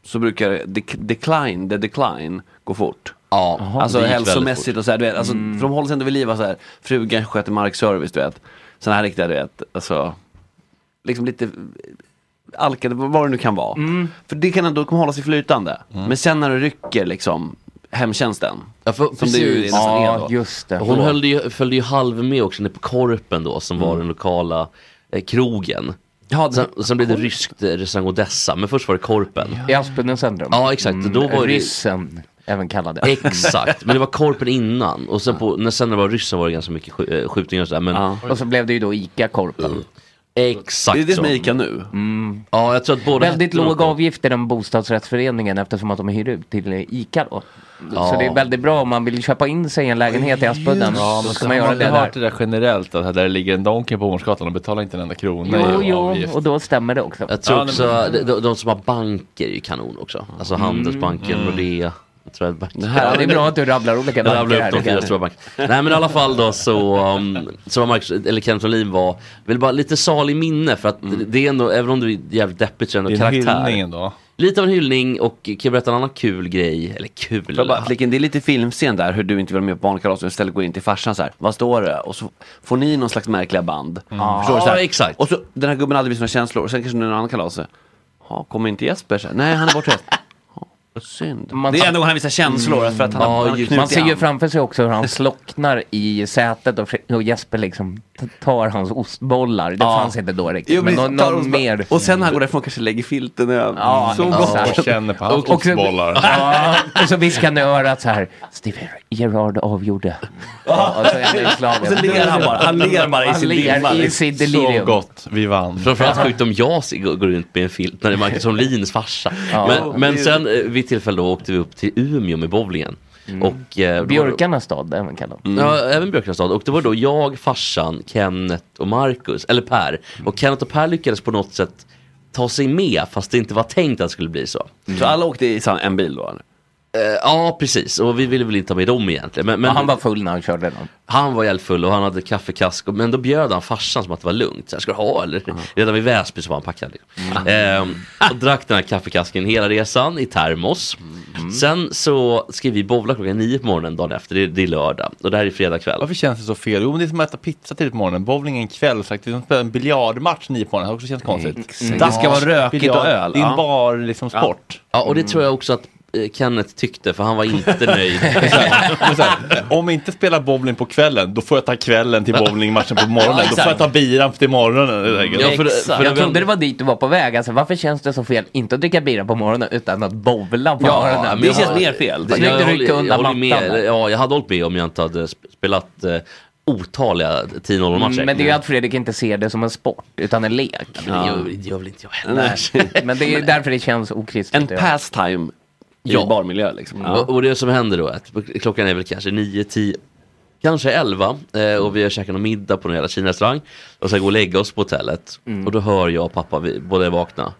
så 0.04 0.18
brukar 0.18 0.50
dec- 0.50 0.96
decline, 0.96 1.68
the 1.68 1.76
decline 1.76 2.42
gå 2.64 2.74
fort. 2.74 3.14
Ja, 3.34 3.80
alltså 3.82 3.98
det 3.98 4.04
gick 4.04 4.12
väldigt 4.14 4.28
hälsomässigt 4.28 4.76
och 4.78 4.84
så 4.84 4.90
här, 4.90 4.98
du 4.98 5.04
vet, 5.04 5.16
alltså, 5.16 5.32
för 5.32 5.60
de 5.60 5.70
håller 5.72 5.86
sig 5.86 5.92
ändå 5.92 6.04
vid 6.04 6.14
liv, 6.14 6.26
så 6.26 6.32
här, 6.42 6.56
frugan 6.82 7.24
sköter 7.24 7.52
markservice, 7.52 8.12
du 8.12 8.20
vet. 8.20 8.40
Sådana 8.78 8.96
här 8.96 9.02
riktiga, 9.02 9.28
du 9.28 9.34
vet, 9.34 9.62
alltså, 9.72 10.14
liksom 11.04 11.24
lite 11.26 11.48
alkade, 12.58 12.94
vad 12.94 13.24
det 13.26 13.28
nu 13.28 13.38
kan 13.38 13.54
vara. 13.54 13.76
För 14.28 14.36
det 14.36 14.50
kan 14.52 14.64
ändå 14.64 14.84
kommer 14.84 15.00
hålla 15.00 15.12
sig 15.12 15.22
flytande. 15.22 15.80
Men 15.88 16.16
sen 16.16 16.40
när 16.40 16.50
det 16.50 16.58
rycker 16.58 17.06
liksom, 17.06 17.56
hemtjänsten, 17.90 18.56
Ja, 18.84 18.92
för, 18.92 19.04
som 19.16 19.28
det 19.32 19.38
ju 19.38 19.50
är 19.50 19.54
precis. 19.54 19.72
nästan 19.72 19.90
är 20.02 20.04
Ja, 20.04 20.18
då. 20.28 20.34
just 20.34 20.68
det. 20.68 20.78
Hon 20.78 20.98
höll 21.00 21.24
ju, 21.24 21.50
följde 21.50 21.76
ju 21.76 21.82
halv 21.82 22.24
med 22.24 22.42
också 22.42 22.62
nere 22.62 22.72
på 22.72 22.80
Korpen 22.80 23.44
då 23.44 23.60
som 23.60 23.76
Mm. 23.76 23.88
var 23.88 23.98
den 23.98 24.08
lokala 24.08 24.68
eh, 25.10 25.24
krogen. 25.24 25.94
Ja, 26.28 26.48
det- 26.48 26.54
Sen, 26.54 26.84
sen 26.84 26.96
blev 26.96 27.08
det 27.08 27.16
ryskt 27.16 27.62
eh, 27.62 27.66
restaurang 27.68 28.08
Odessa, 28.08 28.56
men 28.56 28.68
först 28.68 28.88
var 28.88 28.94
det 28.94 29.02
Korpen. 29.02 29.48
I 29.68 29.74
Aspudden 29.74 30.16
centrum. 30.16 30.48
Ja 30.52 30.72
exakt, 30.72 30.96
då 31.12 31.20
var 31.20 31.46
det 31.46 31.52
Ryssen, 31.52 32.22
även 32.46 32.68
kallad. 32.68 32.98
Exakt, 33.24 33.84
men 33.84 33.94
det 33.94 34.00
var 34.00 34.06
Korpen 34.06 34.48
innan 34.48 35.08
och 35.08 35.22
sen 35.22 35.36
på, 35.36 35.56
när 35.56 35.70
sen 35.70 35.90
det 35.90 35.96
var 35.96 36.08
ryssen 36.08 36.38
var 36.38 36.46
det 36.46 36.52
ganska 36.52 36.72
mycket 36.72 36.94
sk- 36.94 37.22
eh, 37.22 37.28
skjutningar 37.28 37.62
och 37.62 37.68
sådär. 37.68 37.80
Men 37.80 37.94
Ja. 37.94 38.18
Och 38.30 38.38
så 38.38 38.44
blev 38.44 38.66
det 38.66 38.72
ju 38.72 38.78
då 38.78 38.94
ICA 38.94 39.28
Korpen. 39.28 39.84
exakt 40.34 40.94
Det 40.96 41.02
är 41.02 41.06
det 41.06 41.12
som 41.14 41.24
så. 41.24 41.30
är 41.30 41.34
ICA 41.34 41.52
nu. 41.52 41.84
Ja, 42.50 42.72
jag 42.72 42.84
tror 42.84 42.96
att 42.96 43.04
båda 43.04 43.26
Väldigt 43.30 43.54
låg 43.54 43.82
avgift 43.82 44.24
i 44.24 44.28
den 44.28 44.48
bostadsrättsföreningen 44.48 45.58
eftersom 45.58 45.90
att 45.90 45.96
de 45.96 46.08
hyr 46.08 46.28
ut 46.28 46.50
till 46.50 46.86
ICA 46.88 47.26
då. 47.30 47.42
Så 47.90 47.94
Ja. 47.94 48.16
det 48.18 48.26
är 48.26 48.34
väldigt 48.34 48.60
bra 48.60 48.80
om 48.82 48.88
man 48.88 49.04
vill 49.04 49.22
köpa 49.22 49.46
in 49.48 49.70
sig 49.70 49.86
i 49.86 49.90
en 49.90 49.98
lägenhet 49.98 50.42
i 50.42 50.46
Aspudden. 50.46 50.94
Ja, 50.96 51.22
men 51.24 51.34
ska 51.34 51.48
man 51.48 51.56
göra 51.56 51.66
har 51.66 51.74
det 51.74 51.84
där. 51.84 52.10
det 52.14 52.20
där 52.20 52.32
generellt, 52.40 52.94
att 52.94 53.14
där 53.14 53.28
ligger 53.28 53.54
en 53.54 53.62
Donken 53.64 53.98
på 53.98 54.08
Hornsgatan 54.10 54.46
och 54.46 54.52
betalar 54.52 54.82
inte 54.82 54.96
en 54.96 55.00
enda 55.02 55.14
krona 55.14 55.58
Jo, 55.72 55.82
i 55.82 55.86
jo, 55.88 56.16
och 56.32 56.42
då 56.42 56.60
stämmer 56.60 56.94
det 56.94 57.02
också. 57.02 57.26
Jag 57.28 57.42
tror 57.42 57.58
Ja, 57.58 57.64
också, 57.64 58.08
de, 58.12 58.18
de, 58.22 58.40
de 58.42 58.56
som 58.56 58.68
har 58.68 58.80
banker 58.84 59.44
är 59.46 59.54
ju 59.54 59.60
kanon 59.60 59.96
också. 60.00 60.26
Alltså 60.38 60.54
Handelsbanken, 60.54 61.38
Nordea. 61.44 61.92
Tror 62.38 62.52
banker. 62.52 62.80
Det 62.80 62.86
här- 62.86 63.04
Ja, 63.10 63.16
det 63.18 63.22
är 63.24 63.28
bra 63.28 63.48
att 63.48 63.54
du 63.54 63.64
rabblar 63.64 63.96
olika 63.98 64.20
Jag 64.20 64.26
rabblar 64.26 64.60
banker 64.60 64.78
upp 64.78 64.84
de 64.84 64.90
fyra 64.90 65.02
stora 65.02 65.18
bankerna. 65.18 65.40
Nej 65.56 65.82
men 65.82 65.88
i 65.88 65.94
alla 65.94 66.08
fall 66.08 66.36
då 66.36 66.52
så, 66.52 66.96
um, 67.16 67.48
så 67.66 67.80
var 67.80 67.86
Marcus, 67.86 68.10
eller 68.26 68.40
Kenneth 68.40 68.66
Olin 68.66 68.90
var, 68.90 69.16
väl 69.44 69.58
bara 69.58 69.72
lite 69.72 69.96
salig 69.96 70.36
minne 70.36 70.76
för 70.76 70.88
att 70.88 70.98
det 71.26 71.44
är 71.46 71.48
ändå, 71.48 71.70
även 71.70 71.90
om 71.90 72.00
du 72.00 72.12
är 72.12 72.18
jävligt 72.30 72.58
deppigt 72.58 72.90
så 72.90 72.98
är 72.98 73.02
det 73.02 73.08
Det 73.08 73.14
ändå 73.14 73.24
är 73.26 73.28
en 73.28 73.44
karaktär. 73.44 73.64
hyllning 73.64 73.80
ändå. 73.80 74.12
Lite 74.36 74.60
av 74.60 74.66
en 74.66 74.72
hyllning 74.72 75.20
och 75.20 75.38
kan 75.42 75.56
jag 75.62 75.72
berätta 75.72 75.90
en 75.90 75.96
annan 75.96 76.08
kul 76.08 76.48
grej, 76.48 76.94
eller 76.96 77.08
kul. 77.08 77.44
Jag 77.56 77.68
bara, 77.68 77.84
flicken, 77.84 78.10
det 78.10 78.16
är 78.16 78.20
lite 78.20 78.40
filmscen 78.40 78.96
där 78.96 79.12
hur 79.12 79.22
du 79.22 79.40
inte 79.40 79.52
vill 79.54 79.60
vara 79.60 79.66
med 79.66 79.80
på 79.80 79.88
barnkalaset 79.88 80.22
och 80.22 80.28
istället 80.28 80.54
går 80.54 80.64
in 80.64 80.72
till 80.72 80.82
farsan 80.82 81.14
så 81.14 81.22
här. 81.22 81.32
Vad 81.38 81.54
står 81.54 81.82
det? 81.82 81.98
Och 81.98 82.16
så 82.16 82.30
får 82.62 82.76
ni 82.76 82.96
någon 82.96 83.08
slags 83.10 83.28
märkliga 83.28 83.62
band. 83.62 84.00
Förstår 84.08 84.54
du? 84.54 84.60
Så 84.60 84.66
Ja, 84.68 84.72
här. 84.72 84.76
exakt. 84.76 85.20
Och 85.20 85.28
så 85.28 85.38
den 85.52 85.70
här 85.70 85.76
gubben 85.76 85.96
hade 85.96 86.08
visst 86.08 86.20
några 86.20 86.28
känslor 86.28 86.64
och 86.64 86.70
sen 86.70 86.82
kanske 86.82 86.98
någon 86.98 87.12
annan 87.12 87.28
kalas. 87.28 87.60
Ja, 88.28 88.44
kommer 88.48 88.68
inte 88.68 88.84
Jesper? 88.84 89.18
Så 89.18 89.28
här, 89.28 89.34
Nej, 89.34 89.54
han 89.54 89.68
är 89.68 89.72
bortrest. 89.74 90.04
Synd. 91.02 91.52
Man- 91.52 91.72
det 91.72 91.78
är 91.78 91.88
ändå 91.88 92.02
han 92.02 92.14
visar 92.14 92.28
känslor 92.28 92.90
för 92.90 93.04
att 93.04 93.14
han 93.14 93.22
Ja, 93.22 93.28
har, 93.28 93.48
han 93.48 93.60
har 93.68 93.76
Man 93.76 93.88
ser 93.88 94.06
ju 94.06 94.16
framför 94.16 94.48
sig 94.48 94.60
också 94.60 94.82
hur 94.82 94.88
han 94.90 95.08
slocknar 95.08 95.82
i 95.90 96.26
sätet 96.26 96.78
och, 96.78 96.94
och 97.12 97.22
Jesper 97.22 97.58
liksom 97.58 98.02
tar 98.40 98.68
hans 98.68 98.90
ostbollar. 98.90 99.70
Det 99.70 99.76
Ja. 99.80 99.98
fanns 100.02 100.16
inte 100.16 100.32
då 100.32 100.48
riktigt. 100.52 100.74
Jo, 100.76 100.82
men 100.82 100.94
men 100.94 101.04
någon, 101.04 101.16
någon 101.16 101.40
oss- 101.40 101.46
mer. 101.46 101.86
Och 101.88 102.00
sen 102.00 102.22
han 102.22 102.32
går 102.32 102.40
därifrån 102.40 102.62
kanske 102.62 102.80
lägger 102.80 103.02
filten 103.02 103.50
över. 103.50 103.80
Ja, 103.80 104.12
så 104.16 104.22
ja. 104.22 104.38
gott. 104.38 104.78
Och 104.78 104.84
känner 104.84 105.14
på 105.14 105.24
hans 105.24 105.34
Och- 105.44 105.50
och 105.54 105.62
så- 105.62 105.70
ostbollar. 105.72 106.14
Ja, 106.22 106.74
och 107.02 107.08
så 107.08 107.16
viskar 107.16 107.42
han 107.48 107.58
i 107.58 107.60
örat 107.60 108.00
så 108.00 108.08
här. 108.08 108.28
Steve 108.52 108.76
Gerard 109.10 109.58
avgjorde. 109.58 110.16
Ja, 110.66 110.94
och 111.00 111.06
så 111.06 111.16
är 111.18 111.24
han. 111.66 111.80
Och 111.82 111.86
så 111.86 112.02
ler 112.02 112.26
han 112.26 112.40
bara. 112.40 112.58
Han 112.58 112.78
ler 112.78 113.08
bara 113.08 113.26
i 113.26 113.34
sin 113.34 113.48
dimma. 113.48 113.92
i 113.94 114.10
sitt 114.10 114.50
Så 114.50 114.82
gott, 114.86 115.26
vi 115.30 115.46
vann. 115.46 115.78
Framförallt 115.78 116.18
sjukt 116.18 116.40
om 116.40 116.52
jag 116.52 116.82
går 117.00 117.26
runt 117.26 117.54
med 117.54 117.62
en 117.64 117.70
filt 117.70 118.02
när 118.02 118.10
det 118.10 118.16
är 118.16 118.18
Marcus 118.18 118.44
Holins 118.44 118.92
farsa. 118.92 119.32
Ja. 119.52 119.66
men 119.92 120.00
men 120.00 120.24
sen 120.24 120.46
eh, 120.46 120.52
vid 120.52 120.88
tillfälle 120.88 121.16
då 121.16 121.32
åkte 121.32 121.52
vi 121.52 121.58
upp 121.58 121.76
till 121.76 121.90
Umeå 121.96 122.36
med 122.36 122.48
bowlingen. 122.48 122.96
Och, 123.42 123.78
eh, 123.78 124.04
Björkarnas 124.04 124.64
stad, 124.64 124.94
även 124.94 125.16
kallad. 125.16 125.40
Ja, 125.42 125.78
även 125.78 126.10
Björkarnas 126.10 126.36
stad. 126.36 126.52
Och 126.52 126.62
det 126.64 126.70
var 126.70 126.82
då 126.82 126.94
jag, 126.94 127.38
farsan, 127.38 128.02
Kenneth 128.06 128.64
och 128.78 128.88
Marcus, 128.88 129.44
eller 129.44 129.62
Per. 129.62 130.00
Och 130.24 130.38
Kenneth 130.38 130.62
och 130.62 130.68
Per 130.68 130.86
lyckades 130.86 131.20
på 131.20 131.30
något 131.30 131.52
sätt 131.52 131.86
ta 132.32 132.48
sig 132.48 132.68
med 132.68 133.02
fast 133.10 133.30
det 133.30 133.38
inte 133.38 133.54
var 133.54 133.62
tänkt 133.62 134.00
att 134.00 134.04
det 134.08 134.12
skulle 134.12 134.28
bli 134.28 134.46
så. 134.46 134.66
Så 134.98 135.04
alla 135.04 135.24
åkte 135.24 135.46
i 135.46 135.60
en 135.82 135.96
bil 135.96 136.14
då? 136.14 136.38
Eh, 136.94 137.00
ja, 137.00 137.56
precis. 137.60 137.98
Och 137.98 138.18
vi 138.18 138.26
ville 138.26 138.44
väl 138.44 138.56
inte 138.56 138.68
ta 138.68 138.74
med 138.74 138.86
dem 138.86 139.08
egentligen. 139.08 139.46
Men, 139.46 139.60
men 139.60 139.70
han 139.70 139.86
var 139.86 139.96
full 139.96 140.22
när 140.22 140.30
han 140.30 140.42
körde 140.42 140.70
den. 140.70 140.88
han 141.06 141.34
var 141.34 141.44
jävligt 141.44 141.62
full 141.62 141.84
och 141.84 141.92
han 141.92 142.02
hade 142.02 142.22
kaffekask. 142.22 142.86
Men 142.86 143.10
då 143.10 143.18
bjöd 143.18 143.52
han 143.52 143.62
farsan 143.62 144.04
som 144.04 144.12
att 144.12 144.20
det 144.20 144.26
var 144.26 144.32
lugnt. 144.32 144.70
Så 144.70 144.76
här, 144.76 144.80
ska 144.80 144.92
du 144.92 144.96
ha 144.96 145.22
eller? 145.22 145.42
Redan 145.74 145.94
vid 145.94 146.02
Väsby 146.02 146.42
så 146.42 146.48
var 146.50 146.56
han 146.56 146.62
packad. 146.62 146.92
Liksom. 146.92 147.46
Ehm, 147.46 147.94
och 148.30 148.36
drack 148.36 148.68
den 148.68 148.74
här 148.74 148.82
kaffekasken 148.82 149.46
hela 149.46 149.68
resan 149.68 150.18
i 150.18 150.26
termos. 150.26 150.96
Sen 151.60 151.88
så 151.92 152.46
ska 152.48 152.70
vi 152.70 152.84
bowla 152.84 153.14
klockan 153.14 153.38
nio 153.38 153.58
på 153.58 153.66
morgonen 153.66 153.96
dagen 153.96 154.12
efter. 154.12 154.34
Det 154.34 154.42
är, 154.42 154.46
det 154.46 154.62
är 154.62 154.66
lördag. 154.66 155.12
Och 155.22 155.30
det 155.30 155.36
här 155.36 155.46
är 155.46 155.50
fredag 155.50 155.78
kväll. 155.78 156.00
Varför 156.00 156.14
känns 156.14 156.38
det 156.38 156.44
så 156.44 156.54
fel? 156.54 156.82
Jo, 156.82 156.90
men 156.90 156.98
det 156.98 157.04
är 157.04 157.08
som 157.08 157.20
att 157.20 157.28
äta 157.28 157.36
pizza 157.36 157.74
tidigt 157.74 157.92
på 157.92 157.96
morgonen. 157.96 158.24
Bowling 158.24 158.58
en 158.58 158.68
kväll, 158.68 159.04
sagt. 159.04 159.24
Det 159.24 159.30
är 159.30 159.36
att 159.36 159.50
en 159.50 159.70
biljardmatch 159.70 160.48
nio 160.48 160.64
på 160.64 160.76
morgonen. 160.76 160.86
Det 160.86 160.90
har 160.90 160.94
också 160.94 161.06
känts 161.06 161.24
konstigt. 161.24 161.80
Mm. 161.82 161.98
Det 161.98 162.12
ska 162.12 162.30
vara 162.30 162.40
rökigt 162.40 162.94
och 162.94 163.06
öl. 163.06 163.32
Det 163.32 163.40
är 163.40 163.50
en 163.50 163.56
bar, 163.56 163.96
liksom 163.96 164.30
sport. 164.30 164.80
Ja, 164.90 165.02
och 165.02 165.14
det 165.14 165.22
tror 165.22 165.42
jag 165.42 165.54
också 165.54 165.72
att 165.72 165.80
eh, 165.84 165.86
Kenneth 166.34 166.74
tyckte, 166.74 167.12
för 167.12 167.24
han 167.24 167.36
var 167.36 167.44
inte 167.44 167.86
nöjd. 167.86 168.20
Men 169.00 169.16
så 169.16 169.22
här, 169.22 169.36
om 169.70 169.86
vi 169.86 169.94
inte 169.94 170.12
spelar 170.12 170.40
bowling 170.40 170.74
på 170.74 170.84
kvällen, 170.86 171.34
då 171.34 171.40
får 171.40 171.56
jag 171.58 171.64
ta 171.66 171.76
kvällen 171.76 172.24
till 172.24 172.34
bowlingmatchen 172.34 172.96
på 172.96 173.06
morgonen. 173.06 173.46
då 173.50 173.56
får 173.56 173.66
jag 173.70 173.78
ta 173.78 173.88
biran 173.88 174.32
till 174.32 174.48
morgonen. 174.48 175.18
enkelt. 175.20 175.42
Ja, 175.42 175.48
för- 175.50 175.64
för 175.94 175.98
det 176.02 176.08
jag 176.08 176.16
trodde 176.16 176.40
det 176.40 176.46
var 176.46 176.56
dit 176.56 176.78
du 176.78 176.84
var 176.84 176.96
på 176.96 177.06
väg. 177.06 177.36
Alltså, 177.36 177.52
varför 177.52 177.76
känns 177.76 178.02
det 178.02 178.12
så 178.12 178.24
fel? 178.24 178.44
Inte 178.52 178.74
att 178.74 178.80
dricka 178.80 179.00
bira 179.00 179.24
på 179.24 179.34
morgonen 179.34 179.68
utan 179.72 180.02
att 180.02 180.12
bowla 180.12 180.76
på 180.76 180.82
morgonen. 180.86 181.22
men 181.22 181.40
Det 181.40 181.46
jag 181.46 181.56
känns 181.56 181.68
har- 181.68 181.76
mer 181.76 181.92
fel. 181.92 182.26
Snyggt 182.26 182.44
jag 182.44 182.54
att 182.54 182.62
håller- 182.64 182.78
rycka 182.78 182.92
undan 182.92 183.06
jag 183.20 183.26
håller 183.28 183.48
mattan. 183.50 183.84
Ja, 183.84 184.10
jag 184.10 184.18
hade 184.18 184.34
hållit 184.34 184.48
med 184.50 184.64
om 184.64 184.76
jag 184.76 184.84
inte 184.84 185.02
hade 185.02 185.22
sp- 185.26 185.34
spelat 185.58 186.04
eh, 186.04 186.16
otaliga 186.66 187.42
10-0 187.62 187.98
matcher. 187.98 188.12
Mm, 188.12 188.26
Men 188.26 188.36
det 188.36 188.42
är 188.42 188.44
ju 188.46 188.50
att 188.50 188.64
Fredrik 188.66 188.94
inte 188.94 189.12
ser 189.12 189.38
det 189.38 189.50
som 189.50 189.62
en 189.62 189.70
sport, 189.70 190.04
utan 190.16 190.44
en 190.44 190.56
lek. 190.56 190.72
Men 191.06 191.20
det 191.20 191.26
gör, 191.26 191.44
det 191.62 191.68
gör 191.68 191.78
väl 191.78 191.86
inte 191.86 192.00
jag 192.02 192.10
heller. 192.10 192.56
Nej. 192.72 192.90
Men 193.04 193.18
det 193.18 193.34
är 193.34 193.42
därför 193.42 193.70
det 193.70 193.78
känns 193.78 194.10
okristligt. 194.10 194.70
En 194.70 194.78
pastime 194.78 195.50
i 196.08 196.12
Ja. 196.12 196.26
barmiljö 196.26 196.72
liksom. 196.72 197.00
Ja. 197.00 197.20
Och, 197.20 197.30
och 197.30 197.42
det 197.42 197.54
som 197.54 197.68
händer 197.68 197.98
då 197.98 198.08
är 198.08 198.12
att 198.16 198.32
klockan 198.62 198.86
är 198.86 198.94
väl 198.94 199.04
kanske 199.04 199.30
9, 199.30 199.64
10, 199.64 199.94
kanske 200.62 200.90
11 200.92 201.36
eh, 201.52 201.76
och 201.76 201.96
vi 201.96 202.02
har 202.02 202.10
käkat 202.10 202.32
någon 202.32 202.42
middag 202.42 202.76
på 202.76 202.88
någon 202.88 202.94
jävla 202.94 203.08
kinarestaurang 203.08 203.60
och 203.98 204.10
sen 204.10 204.20
går 204.20 204.26
och 204.26 204.32
lägga 204.32 204.60
oss 204.60 204.72
på 204.72 204.80
hotellet 204.80 205.40
och 205.66 205.72
då 205.72 205.80
hör 205.80 206.08
jag 206.08 206.24
och 206.24 206.32
pappa, 206.32 206.58
vi 206.58 206.80
båda 206.80 207.06
är 207.06 207.10
vakna. 207.10 207.52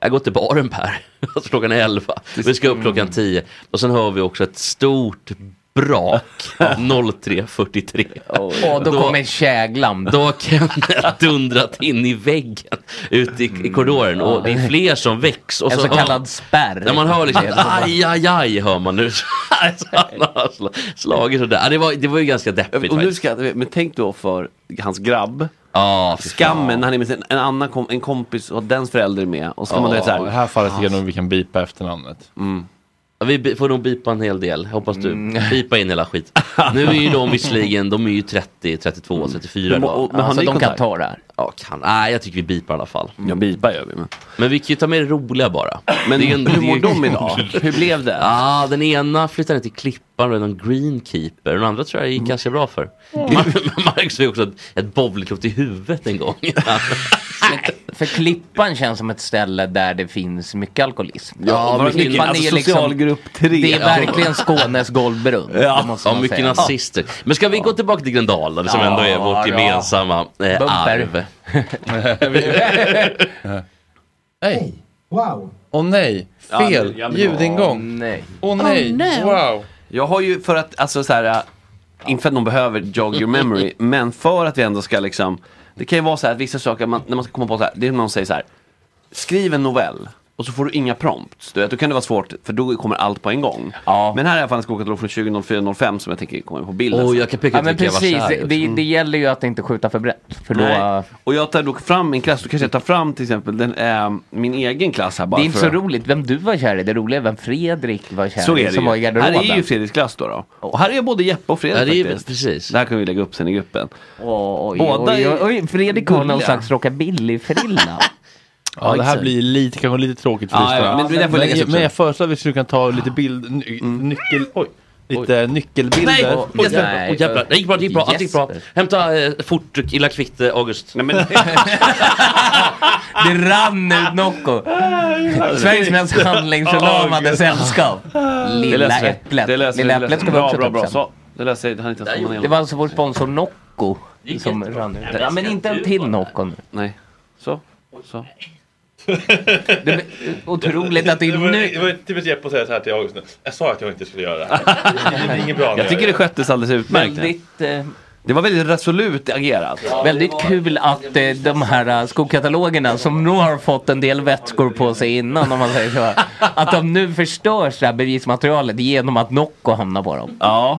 Jag 0.00 0.10
går 0.10 0.18
till 0.18 0.32
baren 0.32 0.68
Per, 0.68 1.02
alltså 1.34 1.50
klockan 1.50 1.72
är 1.72 1.76
11. 1.84 2.14
Vi 2.36 2.54
ska 2.54 2.68
upp 2.68 2.82
klockan 2.82 3.08
10 3.08 3.42
och 3.70 3.80
sen 3.80 3.90
hör 3.90 4.10
vi 4.10 4.20
också 4.20 4.44
ett 4.44 4.58
stort 4.58 5.30
brak 5.74 6.22
03.43. 6.58 8.06
Och 8.28 8.84
då, 8.84 8.90
Då- 8.90 9.02
kommer 9.02 9.24
käglan. 9.24 10.04
Då 10.04 10.20
har 10.22 10.32
Kenneth 10.38 11.08
dundrat 11.20 11.82
in 11.82 12.06
i 12.06 12.14
väggen 12.14 12.78
ute 13.10 13.44
i, 13.44 13.52
i 13.64 13.70
korridoren 13.70 14.20
och 14.20 14.42
det 14.42 14.50
är 14.52 14.68
fler 14.68 14.94
som 14.94 15.20
väcks. 15.20 15.60
Och 15.60 15.72
en 15.72 15.76
så 15.78 15.82
så 15.82 15.88
kallad 15.88 16.28
spärr. 16.28 16.82
när 16.84 16.94
man 16.94 17.06
hör 17.06 17.26
liksom 17.26 17.44
aj, 17.56 18.04
aj, 18.04 18.26
aj 18.26 18.60
hör 18.60 18.78
man 18.78 18.96
nu. 18.96 19.10
Han 19.50 20.20
har 20.34 20.48
sl- 20.48 20.74
slagit 20.96 21.40
sådär. 21.40 21.60
Ja, 21.62 21.68
Det 21.68 21.78
var, 21.78 21.92
det 21.92 22.08
var 22.08 22.18
ju 22.18 22.24
ganska 22.24 22.52
deppigt 22.52 22.92
Och 22.92 22.98
nu 22.98 23.12
ska, 23.12 23.34
men 23.36 23.66
tänk 23.72 23.96
då 23.96 24.12
för 24.12 24.48
hans 24.82 24.98
grabb. 24.98 25.48
Fan. 25.72 26.16
Skammen 26.18 26.80
när 26.80 26.86
han 26.86 26.94
är 26.94 26.98
med 26.98 27.06
sin, 27.06 27.22
en 27.28 27.38
annan 27.38 27.68
kom, 27.68 27.86
en 27.90 28.00
kompis 28.00 28.50
och 28.50 28.62
dens 28.62 28.90
förälder 28.90 29.22
är 29.22 29.26
med. 29.26 29.52
Och 29.56 29.68
så 29.68 29.74
ska 29.74 29.80
man 29.82 29.90
då 29.96 30.02
så 30.02 30.10
Ja, 30.10 30.16
I 30.16 30.24
det 30.24 30.30
här, 30.30 30.38
här 30.40 30.46
fallet 30.46 30.72
tycker 30.72 30.82
jag 30.84 30.92
nog 30.92 31.04
vi 31.04 31.12
kan 31.12 31.28
bipa 31.28 31.62
efternamnet. 31.62 32.30
Ja, 33.32 33.38
Vi 33.42 33.54
får 33.56 33.68
nog 33.68 33.82
bipa 33.82 34.10
en 34.12 34.20
hel 34.20 34.40
del, 34.40 34.66
hoppas 34.66 34.96
du. 34.96 35.12
Mm. 35.12 35.42
Bipa 35.50 35.78
in 35.78 35.88
hela 35.88 36.04
skit. 36.04 36.38
Nu 36.74 36.86
är 36.86 36.92
ju 36.92 37.08
de 37.08 37.30
visserligen, 37.30 37.90
de 37.90 38.06
är 38.06 38.10
ju 38.10 38.22
30, 38.22 38.76
32, 38.76 39.28
34 39.28 39.68
Men- 39.70 39.78
idag. 39.78 39.98
och- 40.04 40.10
men 40.12 40.20
har 40.20 40.28
alltså, 40.28 40.40
ni 40.40 40.46
de 40.46 40.58
kan 40.58 40.76
ta 40.76 40.96
det 40.98 41.04
här. 41.04 41.18
Ja, 41.36 41.52
kan. 41.56 41.78
Nej, 41.80 42.12
jag 42.12 42.22
tycker 42.22 42.36
vi 42.36 42.42
bipar 42.42 42.74
i 42.74 42.76
alla 42.76 42.86
fall. 42.86 43.10
ja 43.28 43.34
bipa 43.34 43.72
gör 43.74 43.84
vi. 43.88 43.94
Men, 43.96 44.08
Men 44.36 44.48
vi 44.50 44.58
kan 44.58 44.66
ju 44.66 44.74
ta 44.76 44.86
med 44.86 45.02
det 45.02 45.06
roliga 45.06 45.50
bara. 45.50 45.80
men 46.08 46.20
Det 46.20 46.30
är 46.30 46.34
en- 46.34 46.46
hur 46.46 46.60
mår 46.62 46.76
de 46.78 47.04
idag? 47.04 47.48
Hur 47.62 47.72
blev 47.72 48.04
det? 48.04 48.18
Ja, 48.20 48.66
den 48.70 48.82
ena 48.82 49.28
flyttade 49.28 49.60
till 49.60 49.72
Klippan 49.72 50.32
och 50.32 50.40
någon 50.40 50.56
greenkeeper. 50.58 51.52
Den 51.54 51.64
andra 51.64 51.84
tror 51.84 52.02
jag 52.02 52.12
gick 52.12 52.22
ganska 52.22 52.50
bra 52.50 52.66
för. 52.66 52.88
Mar- 53.12 53.84
Marcus 53.84 54.16
fick 54.16 54.28
också 54.28 54.42
ett, 54.42 54.54
ett 54.74 54.94
bowlingklot 54.94 55.44
i 55.44 55.48
huvudet 55.48 56.06
en 56.06 56.18
gång. 56.18 56.34
För 57.94 58.06
Klippan 58.06 58.76
känns 58.76 58.98
som 58.98 59.10
ett 59.10 59.20
ställe 59.20 59.66
där 59.66 59.94
det 59.94 60.08
finns 60.08 60.54
mycket 60.54 60.84
alkoholism. 60.84 61.38
Ja, 61.46 61.76
Vad 61.78 61.84
mycket- 61.84 62.00
Klippan 62.00 62.28
alltså 62.28 62.44
är 62.44 62.52
liksom- 62.52 62.72
socialgrupp 62.74 63.32
3. 63.32 63.48
Det 63.48 63.72
är 63.72 63.78
verkligen 63.78 64.34
Skånes 64.34 64.88
golvbrunn. 64.88 65.50
Ja. 65.54 65.98
Ja, 66.04 66.14
mycket 66.20 66.36
säga. 66.36 66.48
nazister. 66.48 67.04
Men 67.24 67.34
ska 67.36 67.48
vi 67.48 67.58
gå 67.58 67.72
tillbaka 67.72 68.02
till 68.04 68.12
Gröndal 68.12 68.54
då, 68.54 68.64
som 68.64 68.80
ändå 68.80 69.00
är 69.00 69.18
vårt 69.18 69.36
Ja, 69.36 69.46
gemensamma 69.46 70.20
eh, 70.38 70.62
arv. 70.62 71.24
Nej! 74.42 74.74
Wow. 75.08 75.50
Åh 75.70 75.84
nej! 75.84 76.26
Ja, 76.50 76.68
Fel! 76.68 76.94
ja, 76.96 77.10
Ljudingång! 77.12 77.98
Nej. 77.98 78.24
Åh 78.40 78.56
nej! 78.56 79.22
Wow! 79.24 79.64
Jag 79.88 80.06
har 80.06 80.20
ju 80.20 80.40
för 80.40 80.56
att, 80.56 80.80
alltså 80.80 81.04
så 81.04 81.12
här, 81.12 81.24
äh, 81.24 81.36
inte 82.06 82.22
för 82.22 82.28
att 82.28 82.34
någon 82.34 82.44
behöver 82.44 82.80
jog 82.80 83.14
your 83.16 83.26
memory, 83.26 83.72
men 83.78 84.12
för 84.12 84.46
att 84.46 84.58
vi 84.58 84.62
ändå 84.62 84.82
ska 84.82 85.00
liksom, 85.00 85.38
det 85.74 85.84
kan 85.84 85.98
ju 85.98 86.02
vara 86.02 86.16
så 86.16 86.26
här 86.26 86.34
att 86.34 86.40
vissa 86.40 86.58
saker, 86.58 86.86
man, 86.86 87.02
när 87.06 87.16
man 87.16 87.24
ska 87.24 87.32
komma 87.32 87.46
på 87.46 87.58
så 87.58 87.64
här, 87.64 87.72
det 87.76 87.86
är 87.86 87.90
som 87.90 87.96
någon 87.96 88.10
säger 88.10 88.26
så 88.26 88.34
här, 88.34 88.44
skriv 89.10 89.54
en 89.54 89.62
novell. 89.62 90.08
Och 90.36 90.46
så 90.46 90.52
får 90.52 90.64
du 90.64 90.70
inga 90.70 90.94
prompts. 90.94 91.52
Du 91.52 91.60
vet, 91.60 91.70
då 91.70 91.76
kan 91.76 91.90
det 91.90 91.94
vara 91.94 92.02
svårt, 92.02 92.32
för 92.44 92.52
då 92.52 92.76
kommer 92.76 92.96
allt 92.96 93.22
på 93.22 93.30
en 93.30 93.40
gång. 93.40 93.72
Ja. 93.84 94.12
Men 94.16 94.26
här 94.26 94.32
är 94.34 94.38
i 94.38 94.40
alla 94.40 94.48
fall 94.48 94.58
en 94.58 94.62
skåkatalog 94.62 94.98
från 94.98 95.08
2004-05 95.08 95.98
som 95.98 96.10
jag 96.10 96.18
tänker 96.18 96.40
kommer 96.40 96.62
på 96.62 96.72
bilden. 96.72 97.06
Oh, 97.06 97.18
jag 97.18 97.30
kan 97.30 97.40
peka 97.40 97.58
Ja 97.58 97.62
men 97.62 97.76
vilka 97.76 97.84
jag 97.84 97.92
var 97.92 98.00
precis, 98.00 98.18
kär 98.18 98.32
i 98.32 98.36
också. 98.36 98.46
det, 98.46 98.66
det 98.66 98.82
gäller 98.82 99.18
ju 99.18 99.26
att 99.26 99.44
inte 99.44 99.62
skjuta 99.62 99.90
för 99.90 99.98
brett. 99.98 100.38
För 100.46 100.54
då, 100.54 100.60
Nej. 100.60 101.02
Och 101.24 101.34
jag 101.34 101.52
tar 101.52 101.62
då 101.62 101.74
fram 101.74 102.10
min 102.10 102.20
klass, 102.20 102.42
då 102.42 102.48
kanske 102.48 102.64
jag 102.64 102.72
tar 102.72 102.80
fram 102.80 103.12
till 103.12 103.22
exempel 103.22 103.56
den, 103.56 103.74
eh, 103.74 104.10
min 104.30 104.54
egen 104.54 104.92
klass 104.92 105.18
här 105.18 105.26
bara 105.26 105.36
det 105.36 105.42
är 105.42 105.46
inte 105.46 105.58
för 105.58 105.66
så 105.70 105.74
roligt 105.74 106.06
vem 106.06 106.26
du 106.26 106.36
var 106.36 106.56
kär 106.56 106.76
i, 106.76 106.82
det 106.82 106.94
roliga 106.94 107.18
är 107.20 107.22
vem 107.22 107.36
Fredrik 107.36 108.12
var 108.12 108.28
kär 108.28 108.40
Så 108.40 108.58
i 108.58 108.62
är 108.62 108.66
det 108.66 108.72
som 108.72 108.84
var 108.84 108.96
i 108.96 109.00
ju. 109.00 109.20
Här 109.20 109.50
är 109.50 109.56
ju 109.56 109.62
Fredriks 109.62 109.92
klass 109.92 110.16
då. 110.16 110.26
då. 110.28 110.44
Och 110.60 110.78
här 110.78 110.90
är 110.90 111.02
både 111.02 111.22
Jeppe 111.22 111.52
och 111.52 111.60
Fredrik 111.60 111.80
Ja, 111.80 111.84
det 111.92 112.00
är, 112.00 112.04
faktiskt. 112.04 112.26
precis. 112.26 112.68
Det 112.68 112.78
här 112.78 112.84
kan 112.84 112.98
vi 112.98 113.06
lägga 113.06 113.22
upp 113.22 113.34
sen 113.34 113.48
i 113.48 113.52
gruppen. 113.52 113.88
Oj, 114.20 114.78
Båda 114.78 115.12
oj, 115.14 115.28
oj, 115.28 115.38
oj, 115.42 115.66
Fredrik 115.66 116.10
har 116.10 116.24
någon 116.24 116.40
slags 116.40 116.70
rockabilly-frilla. 116.70 117.98
Ja, 118.80 118.96
det 118.96 119.02
här 119.02 119.18
blir 119.20 119.42
lite, 119.42 119.78
kanske 119.78 119.98
lite 120.06 120.22
tråkigt 120.22 120.50
för 120.50 120.56
Ja, 120.58 120.62
lyssnarna. 120.62 121.02
ja, 121.02 121.08
men 121.20 121.30
får 121.30 121.38
läggas 121.38 121.60
upp 121.60 121.68
men 121.68 121.82
jag 121.82 121.92
föreslår 121.92 122.26
att 122.26 122.30
vi 122.32 122.36
skulle 122.36 122.52
kunna 122.52 122.64
ta 122.64 122.90
lite 122.90 123.10
bild, 123.10 123.50
ny, 123.50 123.80
nyckel, 123.80 124.44
oj, 124.54 124.66
lite 125.08 125.46
nyckelbilder. 125.46 126.06
Nej, 126.06 126.24
oj, 126.36 126.62
jävlar. 126.62 126.82
nej. 126.82 127.10
Oj, 127.10 127.16
jävlar. 127.20 127.46
Det 127.48 127.56
gick 127.56 127.66
bra, 127.66 127.76
det 127.76 127.84
gick 127.84 127.94
bra, 127.94 128.02
allt 128.02 128.20
gick 128.20 128.32
bra. 128.32 128.50
Hämta 128.74 129.18
eh, 129.18 129.32
fort 129.44 129.78
illa 129.92 130.08
kvitt 130.08 130.40
eh, 130.40 130.48
August. 130.54 130.94
Nej, 130.94 131.04
men, 131.04 131.16
Det 133.24 133.48
rann 133.50 133.92
ut 133.92 134.14
Nocco. 134.14 134.62
Sveriges 135.58 135.90
mest 135.90 136.22
handlingsförlamade 136.22 137.36
sällskap. 137.36 138.00
Lilla. 138.50 138.98
Äpplet. 139.00 139.46
Det 139.46 139.56
löser 139.56 139.78
Lilla 139.78 139.98
det 139.98 140.04
Äpplet 140.04 140.20
ska 140.20 140.30
vi 140.30 140.38
också 140.38 140.40
Bra, 140.40 140.50
ta 140.50 140.56
bra, 140.56 140.66
upp 140.66 140.72
bra. 140.72 140.82
sen. 140.82 140.90
Så, 140.90 141.10
det 141.34 141.44
löser 141.44 141.60
sig, 141.60 141.74
det 141.74 141.82
hann 141.82 141.90
inte 141.90 142.02
ens 142.02 142.14
komma 142.16 142.34
ner. 142.34 142.40
Det 142.40 142.48
var 142.48 142.56
alltså 142.58 142.76
vår 142.76 142.88
sponsor 142.88 143.26
Nocco 143.26 143.96
som 144.42 144.64
rann 144.64 144.96
ut. 144.96 145.04
Ja, 145.20 145.30
men 145.30 145.46
inte 145.46 145.68
en 145.68 145.84
till 145.84 146.02
Nocco 146.02 146.44
nu. 146.44 146.52
Nej. 146.70 146.92
Så. 147.38 147.60
Så. 148.04 148.26
Det 149.06 149.92
är 149.92 150.02
otroligt 150.46 151.08
att 151.08 151.20
det 151.20 151.26
är 151.26 151.38
nu. 151.38 151.78
var 151.78 151.96
typiskt 152.06 152.26
Jeppe 152.28 152.46
att 152.46 152.52
säga 152.52 152.66
så 152.66 152.72
här 152.72 152.80
till 152.80 152.92
August 152.92 153.14
nu. 153.14 153.22
Jag 153.44 153.54
sa 153.54 153.72
att 153.72 153.80
jag 153.80 153.90
inte 153.90 154.04
skulle 154.04 154.22
göra 154.22 154.38
det 154.38 154.44
här. 154.44 154.60
Det 155.26 155.32
är 155.32 155.36
inget 155.44 155.56
bra. 155.56 155.74
Jag 155.78 155.88
tycker 155.88 156.06
det 156.06 156.12
sköttes 156.12 156.50
alldeles 156.50 156.74
utmärkt. 156.86 157.18
Väldigt, 157.18 157.60
eh, 157.60 157.84
Det 158.26 158.32
var 158.32 158.42
väldigt 158.42 158.66
resolut 158.68 159.30
agerat. 159.30 159.80
väldigt 160.04 160.32
kul 160.40 160.78
att 160.78 161.16
eh, 161.16 161.30
de 161.36 161.62
här 161.62 162.00
eh, 162.00 162.06
skokatalogerna 162.06 162.98
som 162.98 163.24
nog 163.24 163.36
har 163.36 163.58
fått 163.58 163.88
en 163.88 164.00
del 164.00 164.20
vätskor 164.20 164.70
på 164.70 164.94
sig 164.94 165.16
innan 165.16 165.52
om 165.52 165.58
man 165.58 165.72
säger 165.72 165.90
så. 165.90 166.20
Att 166.54 166.72
de 166.72 166.92
nu 166.92 167.12
förstörs 167.12 167.78
det 167.78 167.86
här 167.86 167.92
bevismaterialet 167.92 168.80
genom 168.80 169.16
att 169.16 169.30
Nocco 169.30 169.72
hamnar 169.72 170.02
på 170.02 170.16
dem. 170.16 170.36
Ja. 170.40 170.78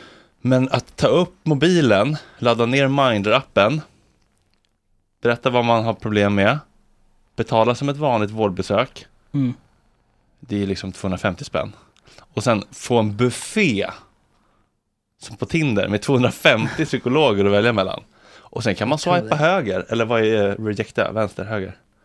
Men 0.41 0.69
att 0.71 0.95
ta 0.97 1.07
upp 1.07 1.33
mobilen, 1.43 2.17
ladda 2.37 2.65
ner 2.65 2.87
Mindler-appen, 2.87 3.81
berätta 5.21 5.49
vad 5.49 5.65
man 5.65 5.83
har 5.83 5.93
problem 5.93 6.35
med, 6.35 6.59
betala 7.35 7.75
som 7.75 7.89
ett 7.89 7.97
vanligt 7.97 8.31
vårdbesök, 8.31 9.05
Mm. 9.33 9.53
det 10.39 10.63
är 10.63 10.67
liksom 10.67 10.91
250 10.91 11.43
spänn. 11.43 11.73
Och 12.33 12.43
sen 12.43 12.63
få 12.71 12.99
en 12.99 13.17
buffé 13.17 13.87
som 15.19 15.37
på 15.37 15.45
Tinder 15.45 15.87
med 15.87 16.01
250 16.01 16.85
psykologer 16.85 17.45
att 17.45 17.51
välja 17.51 17.73
mellan. 17.73 18.03
Och 18.33 18.63
sen 18.63 18.75
kan 18.75 18.89
man 18.89 18.97
swipa 18.97 19.35
höger, 19.35 19.85
eller 19.89 20.05
vad 20.05 20.21
är 20.25 20.55
rejecta, 20.55 21.11
vänster, 21.11 21.43
höger? 21.43 21.77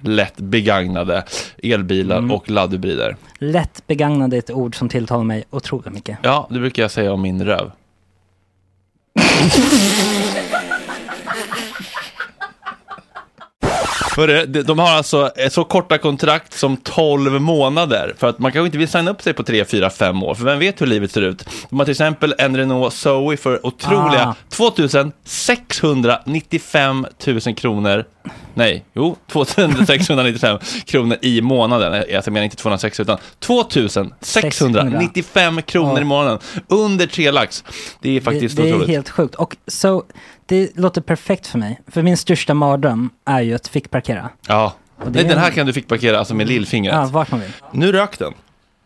lätt 0.00 0.36
begagnade 0.36 1.24
elbilar 1.62 2.18
Mm. 2.18 2.30
och 2.30 2.50
laddhybrider. 2.50 3.16
Lätt 3.38 3.86
begagnade 3.86 4.36
är 4.36 4.38
ett 4.38 4.50
ord 4.50 4.76
som 4.78 4.88
tilltalar 4.88 5.24
mig 5.24 5.44
otroligt 5.50 5.92
mycket. 5.92 6.18
Ja, 6.22 6.46
det 6.50 6.58
brukar 6.58 6.82
jag 6.82 6.90
säga 6.90 7.12
om 7.12 7.22
min 7.22 7.44
röv. 7.44 7.70
Hörru, 14.16 14.46
de- 14.46 14.78
har 14.78 14.90
alltså 14.90 15.30
så 15.50 15.64
korta 15.64 15.98
kontrakt 15.98 16.52
som 16.52 16.76
12 16.76 17.40
månader. 17.40 18.14
För 18.18 18.28
att 18.28 18.38
man 18.38 18.52
kanske 18.52 18.66
inte 18.66 18.78
vill 18.78 18.88
signa 18.88 19.10
upp 19.10 19.22
sig 19.22 19.32
på 19.34 19.42
3, 19.42 19.64
4, 19.64 19.90
5 19.90 20.22
år. 20.22 20.34
För 20.34 20.44
vem 20.44 20.58
vet 20.58 20.80
hur 20.80 20.86
livet 20.86 21.10
ser 21.12 21.22
ut? 21.22 21.48
De 21.70 21.78
har 21.78 21.84
till 21.86 21.92
exempel 21.92 22.34
en 22.38 22.56
Renault 22.56 22.94
Zoe 22.94 23.36
för 23.36 23.66
otroliga 23.66 24.24
Ah. 24.28 24.34
2695 24.48 27.06
000 27.26 27.40
kronor. 27.54 28.04
Nej, 28.58 28.84
jo, 28.92 29.16
2695 29.26 30.58
kronor 30.84 31.16
i 31.22 31.40
månaden. 31.40 31.94
Eh, 31.94 32.02
Jag 32.08 32.28
menar 32.32 32.44
inte 32.44 32.56
260 32.56 33.02
utan 33.02 33.18
2695 33.40 35.62
kronor 35.62 35.92
Ja. 35.94 36.00
i 36.00 36.04
månaden. 36.04 36.38
Under 36.68 37.06
3 37.06 37.30
lax. 37.30 37.64
Det 38.00 38.16
är 38.16 38.20
faktiskt 38.20 38.56
det, 38.56 38.62
det 38.62 38.68
är 38.68 38.72
otroligt. 38.74 38.88
helt 38.90 39.08
sjukt. 39.08 39.34
Och 39.34 39.56
så, 39.66 40.04
det 40.46 40.76
låter 40.78 41.00
perfekt 41.00 41.46
för 41.46 41.58
mig. 41.58 41.80
För 41.88 42.02
min 42.02 42.16
största 42.16 42.54
mardröm 42.54 43.10
är 43.26 43.40
ju 43.40 43.54
att 43.54 43.68
fickparkera. 43.68 44.28
Ja. 44.48 44.74
Och 45.04 45.12
det 45.12 45.20
är- 45.20 45.24
den 45.24 45.38
här 45.38 45.50
kan 45.50 45.66
du 45.66 45.72
fick 45.72 45.88
parkera 45.88 46.18
alltså 46.18 46.34
med 46.34 46.48
lillfingret. 46.48 46.94
Ja, 46.94 47.08
vart 47.12 47.30
man 47.30 47.40
vill. 47.40 47.50
Nu 47.72 47.92
rök 47.92 48.18
den. 48.18 48.32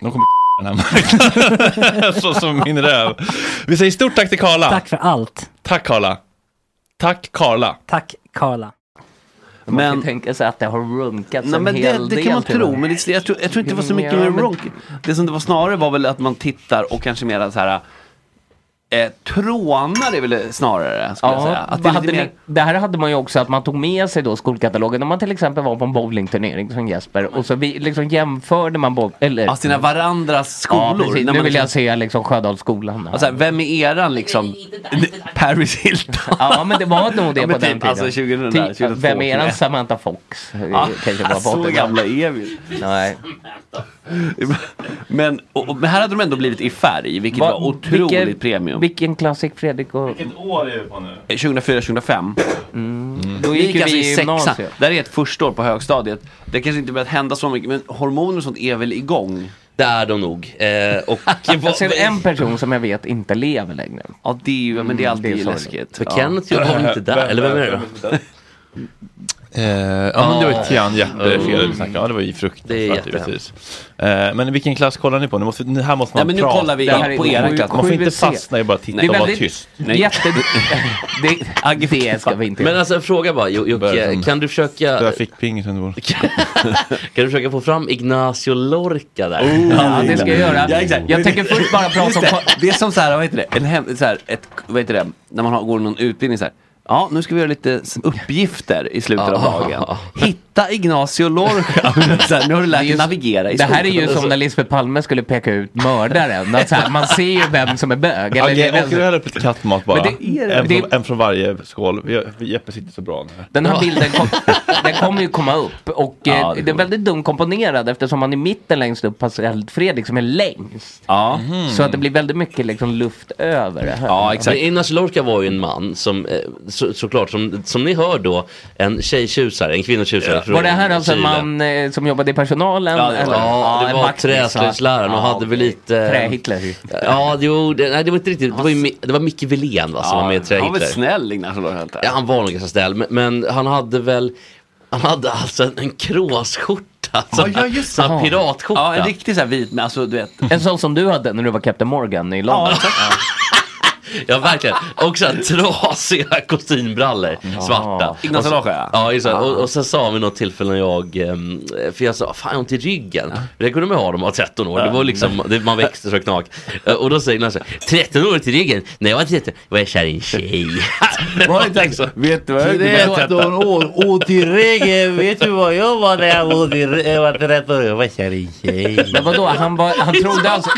de 0.00 0.10
kommer 0.12 0.24
den 0.62 0.66
här 0.66 0.74
marknaden. 0.74 2.12
Så 2.22 2.34
som 2.34 2.62
min 2.64 2.82
röv. 2.82 3.14
Vi 3.66 3.76
säger 3.76 3.90
stort 3.90 4.14
tack 4.16 4.28
till 4.28 4.38
Karla. 4.38 4.70
Tack 4.70 4.88
för 4.88 4.96
allt. 4.96 5.50
Tack 5.62 5.86
Karla. 5.86 6.18
Tack 6.96 7.28
Karla. 7.32 7.76
Tack 7.86 8.14
Karla. 8.32 8.72
Man 9.64 9.74
Men- 9.76 9.92
kan 9.92 10.02
tänka 10.02 10.34
sig 10.34 10.46
att 10.46 10.58
det 10.58 10.66
har 10.66 10.78
runkats 10.98 11.48
Nej, 11.48 11.56
en 11.58 11.64
men 11.64 11.74
hel 11.74 12.02
det, 12.08 12.08
det 12.08 12.16
del 12.16 12.24
kan 12.24 12.32
man 12.34 12.42
tro, 12.42 12.76
men 12.76 12.90
det, 12.90 13.08
jag, 13.08 13.24
tror, 13.24 13.38
jag 13.42 13.50
tror 13.50 13.60
inte 13.60 13.72
det 13.72 13.76
var 13.76 13.82
så 13.82 13.94
mycket 13.94 14.18
med 14.18 14.38
ronk. 14.38 14.58
Det 15.02 15.14
som 15.14 15.26
det 15.26 15.32
var 15.32 15.38
snarare 15.38 15.76
var 15.76 15.90
väl 15.90 16.06
att 16.06 16.18
man 16.18 16.34
tittar 16.34 16.92
och 16.92 17.02
kanske 17.02 17.24
mer 17.24 17.50
så 17.50 17.58
här 17.58 17.80
Eh, 18.90 19.08
trånar 19.24 20.14
är 20.16 20.20
väl 20.20 20.52
snarare, 20.52 21.16
skulle 21.16 21.32
jag 21.32 21.42
säga. 21.42 21.54
Ja, 21.68 21.74
Att 21.74 21.82
det, 21.82 21.88
hade 21.88 22.12
mer... 22.12 22.30
det 22.46 22.60
här 22.60 22.74
hade 22.74 22.98
man 22.98 23.10
ju 23.10 23.16
också 23.16 23.38
att 23.40 23.48
man 23.48 23.62
tog 23.62 23.74
med 23.74 24.10
sig 24.10 24.22
då 24.22 24.36
skolkatalogen. 24.36 25.02
Om 25.02 25.08
man 25.08 25.18
till 25.18 25.32
exempel 25.32 25.64
var 25.64 25.76
på 25.76 25.84
en 25.84 25.92
bowlingturnering 25.92 26.70
som 26.70 26.88
Jesper 26.88 27.36
och 27.36 27.46
så 27.46 27.54
vi, 27.54 27.78
liksom 27.78 28.08
jämförde 28.08 28.78
man 28.78 28.94
boll, 28.94 29.12
eller, 29.20 29.44
Ja, 29.46 29.56
sina 29.56 29.78
varandras 29.78 30.60
skolor. 30.60 30.96
Ja, 30.98 31.04
precis. 31.04 31.14
Nu 31.16 31.24
man 31.24 31.34
vill 31.34 31.44
liksom- 31.44 31.60
jag 31.60 31.70
se 31.70 31.96
liksom 31.96 32.24
Sjödalsskolan. 32.24 33.08
Alltså, 33.12 33.30
vem 33.32 33.60
är 33.60 33.64
eran 33.90 34.14
liksom? 34.14 34.54
Paris 35.34 35.76
Hilton? 35.78 36.36
Ja 36.38 36.64
men 36.64 36.78
det 36.78 36.84
var 36.84 37.10
nog 37.10 37.34
det 37.34 37.40
Ja, 37.40 37.46
på 37.46 37.52
men 37.52 37.60
den 37.60 37.72
typ, 37.72 37.82
tiden. 37.82 37.88
alltså 37.88 38.04
2000, 38.04 38.52
Typ, 38.52 38.62
2002, 38.78 38.94
vem 39.08 39.22
är 39.22 39.24
eran. 39.36 39.52
Samantha 39.52 39.98
Fox? 39.98 40.52
Ja, 40.72 40.88
på 41.04 41.10
så 41.40 41.50
80-talet. 41.56 41.74
gamla 41.74 42.02
är 42.02 42.30
vi. 42.30 42.58
Nej. 42.80 43.16
Men, 45.08 45.40
och, 45.52 45.68
och, 45.68 45.76
men 45.76 45.90
här 45.90 46.00
hade 46.00 46.14
de 46.14 46.20
ändå 46.20 46.36
blivit 46.36 46.60
i 46.60 46.70
färg, 46.70 47.18
vilket 47.20 47.40
Va- 47.40 47.50
var 47.50 47.66
otroligt 47.66 48.10
vilken- 48.12 48.38
premium. 48.38 48.77
Vilken 48.80 49.16
klass 49.16 49.42
gick 49.42 49.58
Fredrik 49.58 49.94
och... 49.94 50.08
Vilket 50.08 50.36
år 50.36 50.70
är 50.70 50.82
vi 50.82 50.88
på 50.88 51.00
nu? 51.00 51.16
2004-2005. 51.28 53.40
Då 53.42 53.54
gick 53.54 53.74
ju 53.74 53.82
alltså 53.82 53.96
vi 53.96 54.00
i 54.00 54.04
sexan. 54.14 54.36
gymnasiet. 54.36 54.72
Där 54.78 54.90
är 54.90 55.00
ett 55.00 55.08
första 55.08 55.44
år 55.44 55.52
på 55.52 55.62
högstadiet. 55.62 56.20
Det 56.44 56.60
kanske 56.60 56.80
inte 56.80 56.92
börjat 56.92 57.08
hända 57.08 57.36
så 57.36 57.48
mycket, 57.50 57.68
men 57.68 57.82
hormoner 57.86 58.36
och 58.36 58.42
sånt 58.44 58.58
är 58.58 58.76
väl 58.76 58.92
igång? 58.92 59.50
Det 59.76 59.84
är 59.84 60.06
de 60.06 60.20
nog. 60.20 60.54
Eh, 60.58 60.98
och 61.06 61.20
Jag 61.62 61.76
ser 61.76 61.92
en 62.06 62.20
person 62.22 62.58
som 62.58 62.72
jag 62.72 62.80
vet 62.80 63.06
inte 63.06 63.34
lever 63.34 63.74
längre. 63.74 64.02
Ja, 64.22 64.38
det 64.44 64.50
är 64.50 64.54
ju, 64.64 64.82
men 64.82 64.96
det 64.96 65.04
är 65.04 65.10
alltid 65.10 65.36
det 65.36 65.40
är 65.40 65.44
läskigt. 65.44 65.96
För 65.96 66.04
Kenneth 66.04 66.54
var 66.54 66.64
väl 66.64 66.88
inte 66.88 67.00
där, 67.00 67.16
eller 67.28 67.42
vem 67.42 67.56
är 67.56 67.60
det 67.60 67.80
då? 68.02 68.08
Eh, 69.52 69.64
ja, 69.64 70.28
men 70.28 70.38
det 70.40 70.44
var 70.44 70.52
ju 70.62 70.68
Tian 70.68 70.96
Jeppe 70.96 71.40
fel 71.40 71.68
vi 71.68 71.74
snackade 71.76 71.98
om. 71.98 72.02
Ja, 72.02 72.08
det 72.08 72.14
var 72.14 72.20
ju 72.20 72.26
Det 72.26 72.32
är 72.32 72.34
fruktansvärt 72.34 73.06
givetvis. 73.06 73.52
Eh, 73.98 74.34
men 74.34 74.52
vilken 74.52 74.74
klass 74.76 74.96
kollar 74.96 75.18
ni 75.18 75.28
på? 75.28 75.38
Ni 75.38 75.44
måste, 75.44 75.64
ni- 75.64 75.82
här 75.82 75.96
måste 75.96 76.16
man 76.16 76.20
Ja, 76.20 76.24
men 76.26 76.36
nu 76.36 76.42
prata. 76.42 76.60
kollar 76.60 76.76
vi 76.76 76.88
är 76.88 77.16
på 77.16 77.26
era 77.26 77.56
klass. 77.56 77.72
Man 77.72 77.84
får 77.84 77.92
inte 77.92 78.04
7C. 78.04 78.10
fastna 78.20 78.58
i 78.58 78.64
bara 78.64 78.78
titta 78.78 78.98
Det 79.00 79.04
är 79.06 79.08
och 79.08 79.14
vara 79.14 79.26
väldigt- 79.26 79.38
tyst. 79.38 79.68
Nej. 79.76 80.00
Jätte... 80.00 80.28
det, 81.22 81.86
det 81.90 82.20
ska 82.20 82.34
vi 82.34 82.46
inte 82.46 82.62
Men 82.62 82.76
alltså 82.76 82.94
en 82.94 83.02
fråga 83.02 83.32
bara, 83.34 83.48
Jocke, 83.48 84.20
kan 84.24 84.40
du 84.40 84.48
försöka 84.48 84.84
Jag 84.84 85.14
fick 85.14 85.38
ping 85.38 85.64
sen 85.64 85.74
det 85.74 85.80
var. 85.80 85.92
Kan 87.14 87.24
du 87.24 87.30
försöka 87.30 87.50
få 87.50 87.60
fram 87.60 87.88
Ignacio 87.88 88.54
Lorca 88.54 89.28
där? 89.28 89.70
Ja, 89.78 90.02
det 90.08 90.16
ska 90.16 90.28
jag 90.28 90.38
göra. 90.38 90.66
Ja, 90.68 90.76
exakt. 90.76 91.04
Jag 91.08 91.24
tänker 91.24 91.44
först 91.44 91.72
bara 91.72 91.88
prata 91.88 92.18
om... 92.18 92.24
det, 92.24 92.40
det 92.60 92.68
är 92.68 92.72
som 92.72 92.92
så 92.92 93.00
här, 93.00 93.14
vad 93.14 93.22
heter 93.24 93.36
det? 93.36 93.56
En 93.56 93.64
hem, 93.64 93.96
så 93.96 94.04
här, 94.04 94.18
ett, 94.26 94.48
vad 94.66 94.80
heter 94.82 94.94
det? 94.94 95.06
När 95.28 95.42
man 95.42 95.52
har, 95.52 95.62
går 95.62 95.78
någon 95.78 95.98
utbildning 95.98 96.38
så 96.38 96.44
här. 96.44 96.52
Ja, 96.88 97.08
nu 97.12 97.22
ska 97.22 97.34
vi 97.34 97.40
göra 97.40 97.48
lite 97.48 97.80
uppgifter 98.02 98.92
i 98.92 99.00
slutet 99.00 99.28
av 99.28 99.42
dagen. 99.42 99.96
Hitta 100.16 100.70
Ignacio 100.70 101.28
Lorca. 101.28 101.94
Nu 102.48 102.54
har 102.54 102.60
du 102.60 102.66
lärt 102.66 102.80
dig 102.80 102.96
navigera 102.96 103.50
i 103.50 103.56
Det 103.56 103.64
här 103.64 103.84
är 103.84 103.88
ju 103.88 104.08
som 104.08 104.28
när 104.28 104.36
Lisbeth 104.36 104.68
Palme 104.70 105.02
skulle 105.02 105.22
peka 105.22 105.52
ut 105.52 105.74
mördaren. 105.74 106.54
Att 106.54 106.68
så 106.68 106.74
här, 106.74 106.90
man 106.90 107.06
ser 107.06 107.22
ju 107.22 107.42
vem 107.52 107.76
som 107.76 107.90
är 107.92 107.96
bög. 107.96 108.36
Eller 108.36 108.54
det 108.54 108.62
är 108.62 108.68
Agge, 108.68 108.72
vem 108.72 108.84
åker 108.84 108.96
du 108.96 109.02
hälla 109.04 109.16
upp 109.16 109.26
lite 109.26 109.40
kattmat 109.40 109.84
bara? 109.84 110.02
Det 110.02 110.08
är- 110.08 110.48
en, 110.50 110.68
det- 110.68 110.78
från, 110.80 110.92
en 110.92 111.04
från 111.04 111.18
varje 111.18 111.56
skål. 111.64 112.24
Jeppe 112.38 112.72
sitter 112.72 112.92
så 112.92 113.00
bra 113.00 113.24
nu. 113.36 113.44
Den 113.50 113.66
här 113.66 113.80
bilden 113.80 114.10
kom, 114.10 114.28
den 114.84 114.94
kommer 114.94 115.20
ju 115.20 115.28
komma 115.28 115.54
upp 115.54 115.88
och 115.88 116.16
eh, 116.24 116.34
Ja, 116.40 116.54
det 116.54 116.62
det 116.62 116.70
är 116.70 116.74
väldigt 116.74 117.00
dumt 117.00 117.22
komponerad 117.22 117.88
eftersom 117.88 118.18
man 118.18 118.32
i 118.32 118.36
mitten 118.36 118.78
längst 118.78 119.04
upp 119.04 119.20
har 119.22 119.70
Fredrik 119.70 120.06
som 120.06 120.16
är 120.16 120.22
längst. 120.22 121.02
Ja. 121.06 121.40
Så 121.76 121.82
att 121.82 121.92
det 121.92 121.98
blir 121.98 122.10
väldigt 122.10 122.36
mycket 122.36 122.66
liksom 122.66 122.90
luft 122.94 123.32
över 123.38 123.84
det 123.86 123.92
här. 123.92 124.06
Ja, 124.06 124.34
exakt. 124.34 124.56
Ignacio 124.56 124.94
Lorca 124.94 125.22
var 125.22 125.42
ju 125.42 125.48
en 125.48 125.58
man 125.58 125.94
som, 125.94 126.26
eh, 126.26 126.36
så, 126.78 126.92
såklart, 126.94 127.30
som, 127.30 127.62
som 127.64 127.84
ni 127.84 127.94
hör 127.94 128.18
då, 128.18 128.46
en 128.76 129.02
tjejtjusare, 129.02 129.74
en 129.74 129.82
kvinnotjusare 129.82 130.42
från 130.42 130.54
Var 130.54 130.62
det 130.62 130.68
här 130.68 130.90
alltså 130.90 131.12
en 131.12 131.20
man 131.20 131.60
eh, 131.60 131.90
som 131.90 132.06
jobbade 132.06 132.30
i 132.30 132.34
personalen? 132.34 132.96
Ja, 132.96 133.10
det 133.10 133.24
var. 133.24 133.34
Ja, 133.34 133.84
det 133.88 133.94
var 133.94 134.02
vaktis, 134.02 134.24
va? 134.24 134.30
träslöjdsläraren 134.30 135.10
och 135.10 135.16
Ja, 135.16 135.20
hade 135.32 135.46
väl 135.46 135.58
lite... 135.58 136.08
Trä-Hitler. 136.10 136.74
Ja, 137.02 137.36
jo, 137.40 137.74
det, 137.74 137.88
nej, 137.90 138.04
det 138.04 138.10
var 138.10 138.18
inte 138.18 138.30
riktigt, 138.30 138.56
det 138.56 138.62
var, 138.62 138.70
ju, 138.70 138.90
det 139.00 139.12
var 139.12 139.20
Micke 139.20 139.42
Wilén 139.42 139.92
va, 139.92 140.02
som 140.02 140.16
var 140.16 140.28
med 140.28 140.50
i 140.50 140.54
han 140.54 140.62
var 140.64 140.72
väl 140.72 140.80
Trä-Hitler. 140.80 140.86
snäll 140.94 141.32
Ignacio 141.32 141.60
Lorca. 141.60 141.98
Ja, 142.02 142.10
han 142.14 142.26
var 142.26 142.36
nog 142.36 142.50
ganska 142.50 142.68
snäll, 142.68 142.94
men, 142.94 143.06
men 143.10 143.46
han 143.50 143.66
hade 143.66 143.98
väl, 144.00 144.32
han 144.90 145.00
hade 145.00 145.30
alltså 145.32 145.64
en, 145.64 145.72
en 145.76 145.90
kråsskjorta, 145.90 147.24
sån 147.32 147.52
ja, 147.56 147.66
just 147.66 147.94
sån 147.94 148.16
det. 148.16 148.22
piratskjorta. 148.30 148.80
Ja, 148.80 148.94
en 148.94 149.04
riktig 149.06 149.34
så 149.34 149.40
här 149.40 149.48
vit, 149.48 149.72
men 149.72 149.84
alltså 149.84 150.06
du 150.06 150.16
vet. 150.16 150.30
En 150.52 150.60
sån 150.60 150.78
som 150.78 150.94
du 150.94 151.10
hade 151.10 151.32
när 151.32 151.42
du 151.42 151.50
var 151.50 151.60
Captain 151.60 151.88
Morgan 151.88 152.32
i 152.32 152.42
London. 152.42 152.74
Ja, 152.82 152.88
verkligen. 154.28 154.76
Och 154.94 155.18
så 155.18 155.24
här 155.26 155.34
trasiga 155.42 156.40
kostymbrallor, 156.48 157.36
svarta. 157.66 158.16
Så- 158.42 158.50
Lorca, 158.50 158.70
ja. 158.70 158.90
Ja, 158.92 159.12
just 159.12 159.26
det. 159.26 159.32
och, 159.32 159.56
och 159.56 159.70
sen 159.70 159.84
sa 159.84 160.04
han 160.04 160.12
vid 160.12 160.22
något 160.22 160.36
tillfälle 160.36 160.70
när 160.70 160.78
jag, 160.78 161.16
ehm, 161.16 161.62
för 161.94 162.04
jag 162.04 162.14
sa, 162.16 162.32
fan 162.34 162.50
jag 162.50 162.56
har 162.56 162.58
ont 162.60 162.72
i 162.72 162.78
ryggen. 162.78 163.32
Det 163.58 163.70
kunde 163.70 163.88
man 163.88 163.96
ha 163.96 164.04
när 164.04 164.12
man 164.12 164.20
var 164.20 164.30
13 164.30 164.66
år, 164.66 164.80
det 164.80 164.90
var 164.90 165.04
liksom, 165.04 165.42
det, 165.48 165.60
man 165.60 165.76
växte 165.76 166.10
så 166.10 166.20
knak. 166.20 166.46
Eh, 166.84 166.92
Och 166.94 167.10
då 167.10 167.20
säger 167.20 167.36
Ignacio, 167.36 167.60
13 167.88 168.26
år 168.26 168.38
till 168.38 168.52
ryggen? 168.52 168.82
När 168.98 169.10
jag 169.10 169.16
var 169.16 169.24
13 169.24 169.54
var 169.68 169.78
jag 169.78 169.88
kär 169.88 170.04
i 170.04 170.14
en 170.14 170.20
tjej. 170.20 170.66
Var 171.48 171.60
det 171.74 171.84
inte 171.84 171.96
så? 171.96 172.08
Vet 172.14 172.46
du 172.46 172.52
vad 172.52 172.62
jag 172.74 173.14
Tretton 173.14 173.54
år, 173.54 173.92
ont 174.08 174.30
i 174.30 174.44
ryggen, 174.46 175.16
vet 175.16 175.40
du 175.40 175.50
vad 175.50 175.74
jag 175.74 175.98
var 176.00 176.16
när 176.16 176.26
jag 176.28 176.74
i? 176.74 177.12
Jag 177.14 177.20
var 177.20 177.32
13 177.32 177.76
år, 177.76 177.82
jag 177.82 177.96
var 177.96 178.08
kär 178.16 178.30
i 178.30 178.44
en 178.46 178.52
tjej. 178.62 179.10
Men 179.12 179.24
vadå, 179.24 179.46
han, 179.46 179.76
var, 179.76 179.94
han 179.98 180.14
trodde 180.22 180.50
alltså... 180.50 180.70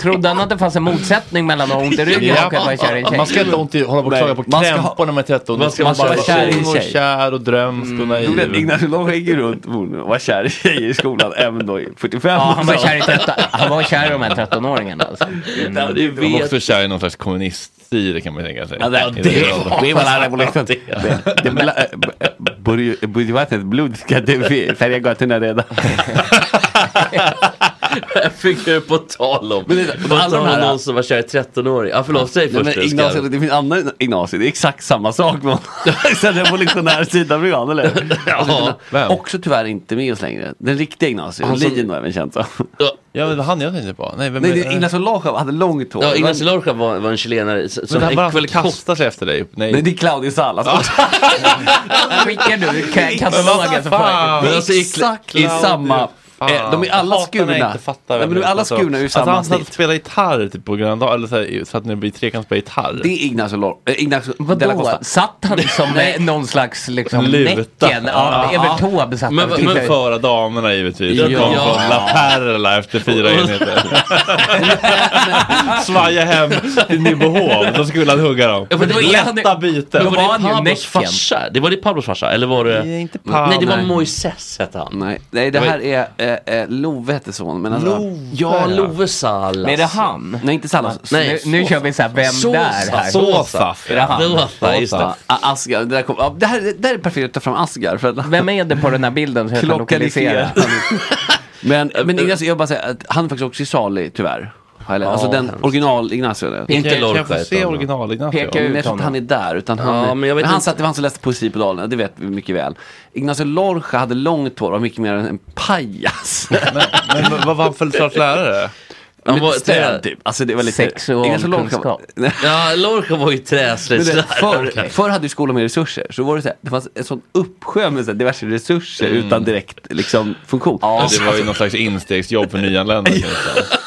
Trodde 0.00 0.28
han 0.28 0.40
att 0.40 0.48
det 0.50 0.58
fanns 0.58 0.76
en 0.76 0.82
motsättning 0.82 1.46
mellan 1.46 1.68
att 1.70 1.76
ha 1.76 1.82
ont 1.82 1.98
i 1.98 2.04
ryggen 2.04 2.36
och 2.46 2.54
att 2.54 2.64
vara 2.66 2.76
kär 2.76 2.96
i 2.96 3.00
en 3.00 3.06
tjej? 3.06 3.16
Man 3.16 3.26
ska 3.26 3.40
inte 3.40 3.56
ont 3.56 3.74
i, 3.74 3.82
hålla 3.82 4.02
på 4.02 4.08
och 4.08 4.16
klaga 4.16 4.34
på 4.34 4.44
man 4.46 4.64
ska 4.64 4.74
krämpor 4.74 5.06
när 5.06 5.12
man 5.12 5.22
är 5.22 5.26
13. 5.26 5.58
man 5.58 5.70
ska 5.70 5.84
man 5.84 5.94
vara 5.94 6.08
bara 6.08 6.22
kär 6.22 6.46
i 6.48 6.52
en 6.58 6.64
tjej. 6.64 6.90
kär 6.92 7.32
och 7.32 7.40
drömsk 7.40 8.00
och 8.00 8.08
naiv. 8.08 8.54
Ignacio 8.54 9.10
gick 9.10 9.28
ju 9.28 9.36
runt 9.36 9.66
och 9.66 10.08
var 10.08 10.18
kär 10.18 10.44
i 10.44 10.50
tjejer 10.50 10.80
i 10.88 10.94
skolan 10.94 11.32
även 11.36 11.66
då 11.66 11.80
i 11.80 11.88
45 11.96 12.30
Ja, 12.32 12.54
han 12.56 12.66
var 12.66 12.74
år. 12.74 12.78
kär 12.78 12.96
i, 12.96 13.00
13, 13.00 13.34
han 13.50 13.70
var 13.70 13.82
kär 13.82 14.06
i 14.06 14.10
de 14.10 14.22
här 14.22 14.30
13-åringarna 14.34 15.04
alltså. 15.08 15.24
Ja, 15.74 15.88
det 15.92 16.22
Han 16.22 16.32
var 16.32 16.42
också 16.42 16.60
kär 16.60 16.84
i 16.84 16.88
någon 16.88 16.98
slags 16.98 17.16
kommuniststyre 17.16 18.20
kan 18.20 18.34
man 18.34 18.42
ju 18.42 18.48
tänka 18.48 18.68
sig. 18.68 18.78
Ja, 18.80 18.88
det, 18.88 19.10
det, 19.22 19.30
det 19.82 19.94
var 19.94 20.04
la 20.04 20.24
revolution. 20.24 20.66
Eh, 21.44 21.84
borde- 22.58 23.06
borde 23.06 23.32
vattnet 23.32 23.62
blod 23.62 23.96
ska 23.96 24.20
det 24.20 24.78
färga 24.78 24.98
gatorna 24.98 25.40
redan. 25.40 25.64
Jag 28.14 28.32
fick 28.32 28.64
det 28.64 28.80
på 28.80 28.98
tal 28.98 29.52
om. 29.52 29.64
Men 29.66 29.76
det- 29.76 30.08
På 30.08 30.14
alla 30.14 30.36
de 30.38 30.46
här- 30.46 30.60
någon 30.60 30.78
som 30.78 30.94
var 30.94 31.02
kär 31.02 31.18
i 31.18 31.22
13-åring. 31.22 31.90
Ja 31.90 32.02
förlåt, 32.04 32.30
säg 32.32 32.48
först. 32.52 32.76
men. 32.76 32.84
Ignacio, 32.84 33.22
det 33.22 33.40
finns 33.40 33.52
andra 33.52 33.78
Ignacio, 33.98 34.38
det 34.38 34.44
är 34.46 34.48
exakt 34.48 34.84
samma 34.84 35.12
sak. 35.12 35.36
Sen 36.16 36.34
revolutionär 36.44 37.04
sida 37.04 37.38
blir 37.38 37.52
han, 37.52 37.70
eller 37.70 38.16
Ja. 38.26 38.74
Vem? 38.90 39.10
Också 39.10 39.38
tyvärr 39.38 39.64
inte 39.64 39.96
med 39.96 40.12
oss 40.12 40.22
längre. 40.22 40.54
Den 40.58 40.78
riktiga 40.78 41.08
Ignacio, 41.08 41.46
Han 41.46 41.58
Lino 41.58 41.94
även 41.94 42.12
känt 42.12 42.32
som. 42.32 42.44
Ja, 42.78 42.90
men 43.12 43.28
det 43.30 43.34
var 43.36 43.44
han 43.44 43.60
jag 43.60 43.72
tänkte 43.72 43.94
på. 43.94 44.14
Nej, 44.18 44.30
vem 44.30 44.42
Nej, 44.42 44.50
är- 44.60 44.64
det- 44.64 44.72
Ignacio 44.72 44.98
Lorca 44.98 45.32
hade 45.38 45.52
långt 45.52 45.92
hår. 45.92 46.04
Ja, 46.04 46.14
Ignacio 46.14 46.44
Lorca 46.46 46.72
var, 46.72 46.98
var 46.98 47.10
en 47.10 47.16
chilenare 47.16 47.68
som 47.68 47.84
Men 47.90 48.02
han 48.02 48.10
en 48.10 48.16
bara 48.16 48.28
väldigt 48.28 48.52
kastar 48.52 48.94
sig 48.94 49.06
efter 49.06 49.26
dig. 49.26 49.44
Nej. 49.54 49.72
Nej, 49.72 49.82
det 49.82 49.90
är 49.90 49.96
Claudio 49.96 50.30
Salas. 50.30 50.66
Skickar 52.24 52.56
du 52.56 52.66
ka- 52.66 53.18
katalogen 53.18 53.82
så 53.82 53.88
får 53.90 53.98
jag... 54.00 54.44
Men 54.44 54.54
alltså, 54.54 54.72
Exakt 54.72 55.34
i 55.34 55.48
samma... 55.62 56.08
Fan. 56.38 56.50
Eh, 56.50 56.70
de 56.70 56.84
är 56.84 56.90
alla 56.90 57.16
jag 57.16 57.22
skurna. 57.22 57.56
inte 57.66 57.78
fattar 57.78 58.18
Nej, 58.18 58.26
men 58.26 58.34
de 58.34 58.36
är 58.36 58.40
det 58.44 58.48
alla 58.48 58.64
skurna 58.64 58.98
ur 58.98 59.06
Att 59.06 59.12
samma 59.12 59.32
han 59.32 59.44
satt 59.44 59.60
och 59.60 59.66
spelade 59.66 59.94
gitarr 59.94 60.48
typ 60.52 60.64
på 60.64 60.76
Gröna 60.76 60.96
Dag, 60.96 61.14
eller 61.14 61.28
så 61.28 61.36
här, 61.36 61.64
satt 61.64 61.84
ni 61.84 62.06
i 62.06 62.10
trekant 62.10 62.46
spelade 62.46 62.60
gitarr. 62.60 63.00
Det 63.02 63.08
är 63.08 63.24
Ignacio 63.26 63.56
Lorca. 63.58 63.78
Äh, 63.92 64.02
Ignacio 64.02 64.34
Vadå? 64.38 64.72
Costa. 64.72 65.04
Satt 65.04 65.36
han 65.42 65.58
som 65.68 65.96
eh, 65.96 66.20
någon 66.20 66.46
slags 66.46 66.88
liksom 66.88 67.24
Luta. 67.24 67.86
Näcken? 67.86 68.04
Ja, 68.12 68.50
Evert 68.54 68.78
Taube 68.80 69.18
satt 69.18 69.32
Men- 69.32 69.50
han. 69.50 69.64
men- 69.64 69.86
Föra 69.86 70.18
damerna 70.18 70.74
givetvis. 70.74 71.18
Ja. 71.20 71.24
Kom 71.40 71.52
Ja. 71.54 71.78
från 71.78 71.88
La 71.90 72.08
Perla 72.12 72.78
efter 72.78 73.00
fyra 73.00 73.30
enheter. 73.32 73.82
Svaja 75.82 76.24
hem 76.24 76.50
till 76.88 77.00
Nybohov, 77.02 77.66
då 77.76 77.84
skulle 77.84 78.10
han 78.10 78.20
hugga 78.20 78.48
dem. 78.48 78.66
Ja, 78.70 78.76
han- 79.24 79.34
Lätta 79.36 79.56
byten. 79.56 80.04
Men 80.04 80.14
var 80.14 80.38
det 80.38 80.44
Pablos 80.54 80.84
farsa? 80.86 81.40
Det 81.52 81.60
var 81.60 81.70
det 81.70 81.76
Pablos 81.76 82.04
farsa? 82.04 82.30
Eller 82.32 82.46
var 82.46 82.64
det? 82.64 82.82
Nej, 82.84 83.00
inte 83.00 83.18
Pablo. 83.18 83.46
Nej, 83.46 83.56
det 83.60 83.66
var. 83.66 83.82
Moises 83.82 84.56
hette 84.58 84.78
han. 84.78 84.88
Nej, 84.92 85.20
nej, 85.30 85.50
det 85.50 85.60
här 85.60 85.82
är 85.84 86.06
eh, 86.26 86.54
eh, 86.54 86.68
Love 86.68 87.12
hette 87.12 87.32
son. 87.32 87.62
Men 87.62 87.72
alltså, 87.72 88.00
Ja, 88.32 88.66
Love 88.66 89.08
Salas. 89.08 89.56
Men 89.56 89.68
är 89.68 89.76
det 89.76 89.84
han? 89.84 90.40
Nej, 90.44 90.54
inte 90.54 90.68
Salas. 90.68 90.98
Nej. 91.12 91.40
Nu, 91.44 91.50
nu 91.50 91.66
kör 91.66 91.80
vi 91.80 91.92
så 91.92 92.02
här, 92.02 92.10
vem 92.14 92.32
Sosa. 92.32 92.58
där 92.58 92.96
här? 92.96 93.10
Såsaf. 93.10 93.90
Är 93.90 93.94
det 93.94 94.00
han? 94.00 94.22
Sosa, 94.22 94.76
just 94.76 94.92
det. 94.92 95.14
Asgar, 95.26 95.80
det, 95.80 95.86
där 95.86 96.02
kom, 96.02 96.16
ja, 96.18 96.36
det, 96.38 96.46
här, 96.46 96.60
det 96.60 96.72
där 96.72 96.94
är 96.94 96.98
perfekt 96.98 97.24
att 97.26 97.32
ta 97.32 97.40
fram 97.40 97.54
Asgar. 97.54 97.96
För 97.96 98.08
att, 98.08 98.26
Vem 98.26 98.48
är 98.48 98.64
det 98.64 98.76
på 98.76 98.90
den 98.90 99.04
här 99.04 99.10
bilden 99.10 99.48
som 99.48 99.58
kan 99.58 99.68
lokalisera? 99.68 100.48
men, 101.60 101.92
men 102.04 102.18
Ignacio, 102.18 102.48
jag 102.48 102.58
bara 102.58 102.66
säga 102.66 102.82
att 102.82 103.04
han 103.08 103.24
är 103.24 103.28
faktiskt 103.28 103.46
också 103.46 103.64
salig, 103.64 104.14
tyvärr. 104.14 104.52
Eller, 104.88 105.06
alltså 105.06 105.28
den 105.30 105.50
original 105.62 106.12
Ignacio. 106.12 106.50
det. 106.50 106.64
Inte 106.74 106.88
Kan, 106.88 106.98
kan 107.00 107.08
Lorca 107.08 107.18
jag 107.18 107.28
få 107.40 107.44
se 107.44 107.62
han. 107.62 107.68
original 107.74 108.12
Ignacio? 108.12 108.38
Peka 108.40 108.60
ut 108.60 108.82
tror 108.82 108.92
inte 108.92 109.04
han 109.04 109.14
är 109.14 109.20
där, 109.20 109.54
utan 109.54 109.78
han, 109.78 109.94
Ja, 110.08 110.14
men 110.14 110.28
jag 110.28 110.36
vet 110.36 110.42
men 110.42 110.48
han 110.48 110.54
inte. 110.56 110.64
satt, 110.64 110.76
det 110.76 110.82
var 110.82 110.86
han 110.86 110.94
som 110.94 111.02
läste 111.02 111.20
poesi 111.20 111.50
på 111.50 111.58
Dalen, 111.58 111.90
det 111.90 111.96
vet 111.96 112.12
vi 112.16 112.26
mycket 112.26 112.54
väl. 112.56 112.74
Ignacio 113.12 113.44
Lorca 113.46 113.98
hade 113.98 114.14
långt 114.14 114.58
hår, 114.58 114.70
var 114.70 114.78
mycket 114.78 114.98
mer 114.98 115.12
en 115.14 115.38
pajas. 115.54 116.48
Men, 116.50 116.60
men 117.30 117.40
vad 117.46 117.56
var 117.56 117.64
han 117.64 117.74
för 117.74 117.90
sorts 117.90 118.16
lärare? 118.16 118.70
Han 119.26 119.40
var 119.40 119.52
stöd 119.52 120.02
typ. 120.02 120.18
Alltså 120.22 120.44
det 120.44 120.54
var 120.54 120.62
lite... 120.62 120.76
Sexual 120.76 121.26
Ingen 121.26 121.40
som 121.40 121.50
Lorca 121.50 121.68
kunskap. 121.68 122.00
var- 122.14 122.32
Ja, 122.44 122.72
Lorca 122.76 123.16
var 123.16 123.30
ju 123.30 123.36
Men 123.36 123.44
träslöjd. 123.46 124.06
det, 124.06 124.24
förr, 124.40 124.88
förr 124.88 125.08
hade 125.08 125.24
ju 125.24 125.28
skolan 125.28 125.56
mer 125.56 125.62
resurser, 125.62 126.06
så 126.10 126.22
var 126.24 126.36
det 126.36 126.42
så 126.42 126.48
här, 126.48 126.56
det 126.60 126.70
fanns 126.70 126.88
en 126.94 127.04
sån 127.04 127.22
uppsjö 127.32 127.90
med 127.90 128.04
så 128.04 128.10
här, 128.10 128.18
diverse 128.18 128.46
resurser 128.46 129.06
utan 129.06 129.44
direkt 129.44 129.78
liksom, 129.90 130.34
funktion. 130.46 130.78
Ja, 130.82 131.06
det 131.18 131.24
var 131.24 131.36
ju 131.36 131.44
någon 131.44 131.54
slags 131.54 131.74
instegsjobb 131.74 132.50
för 132.50 132.58
nyanlända. 132.58 133.10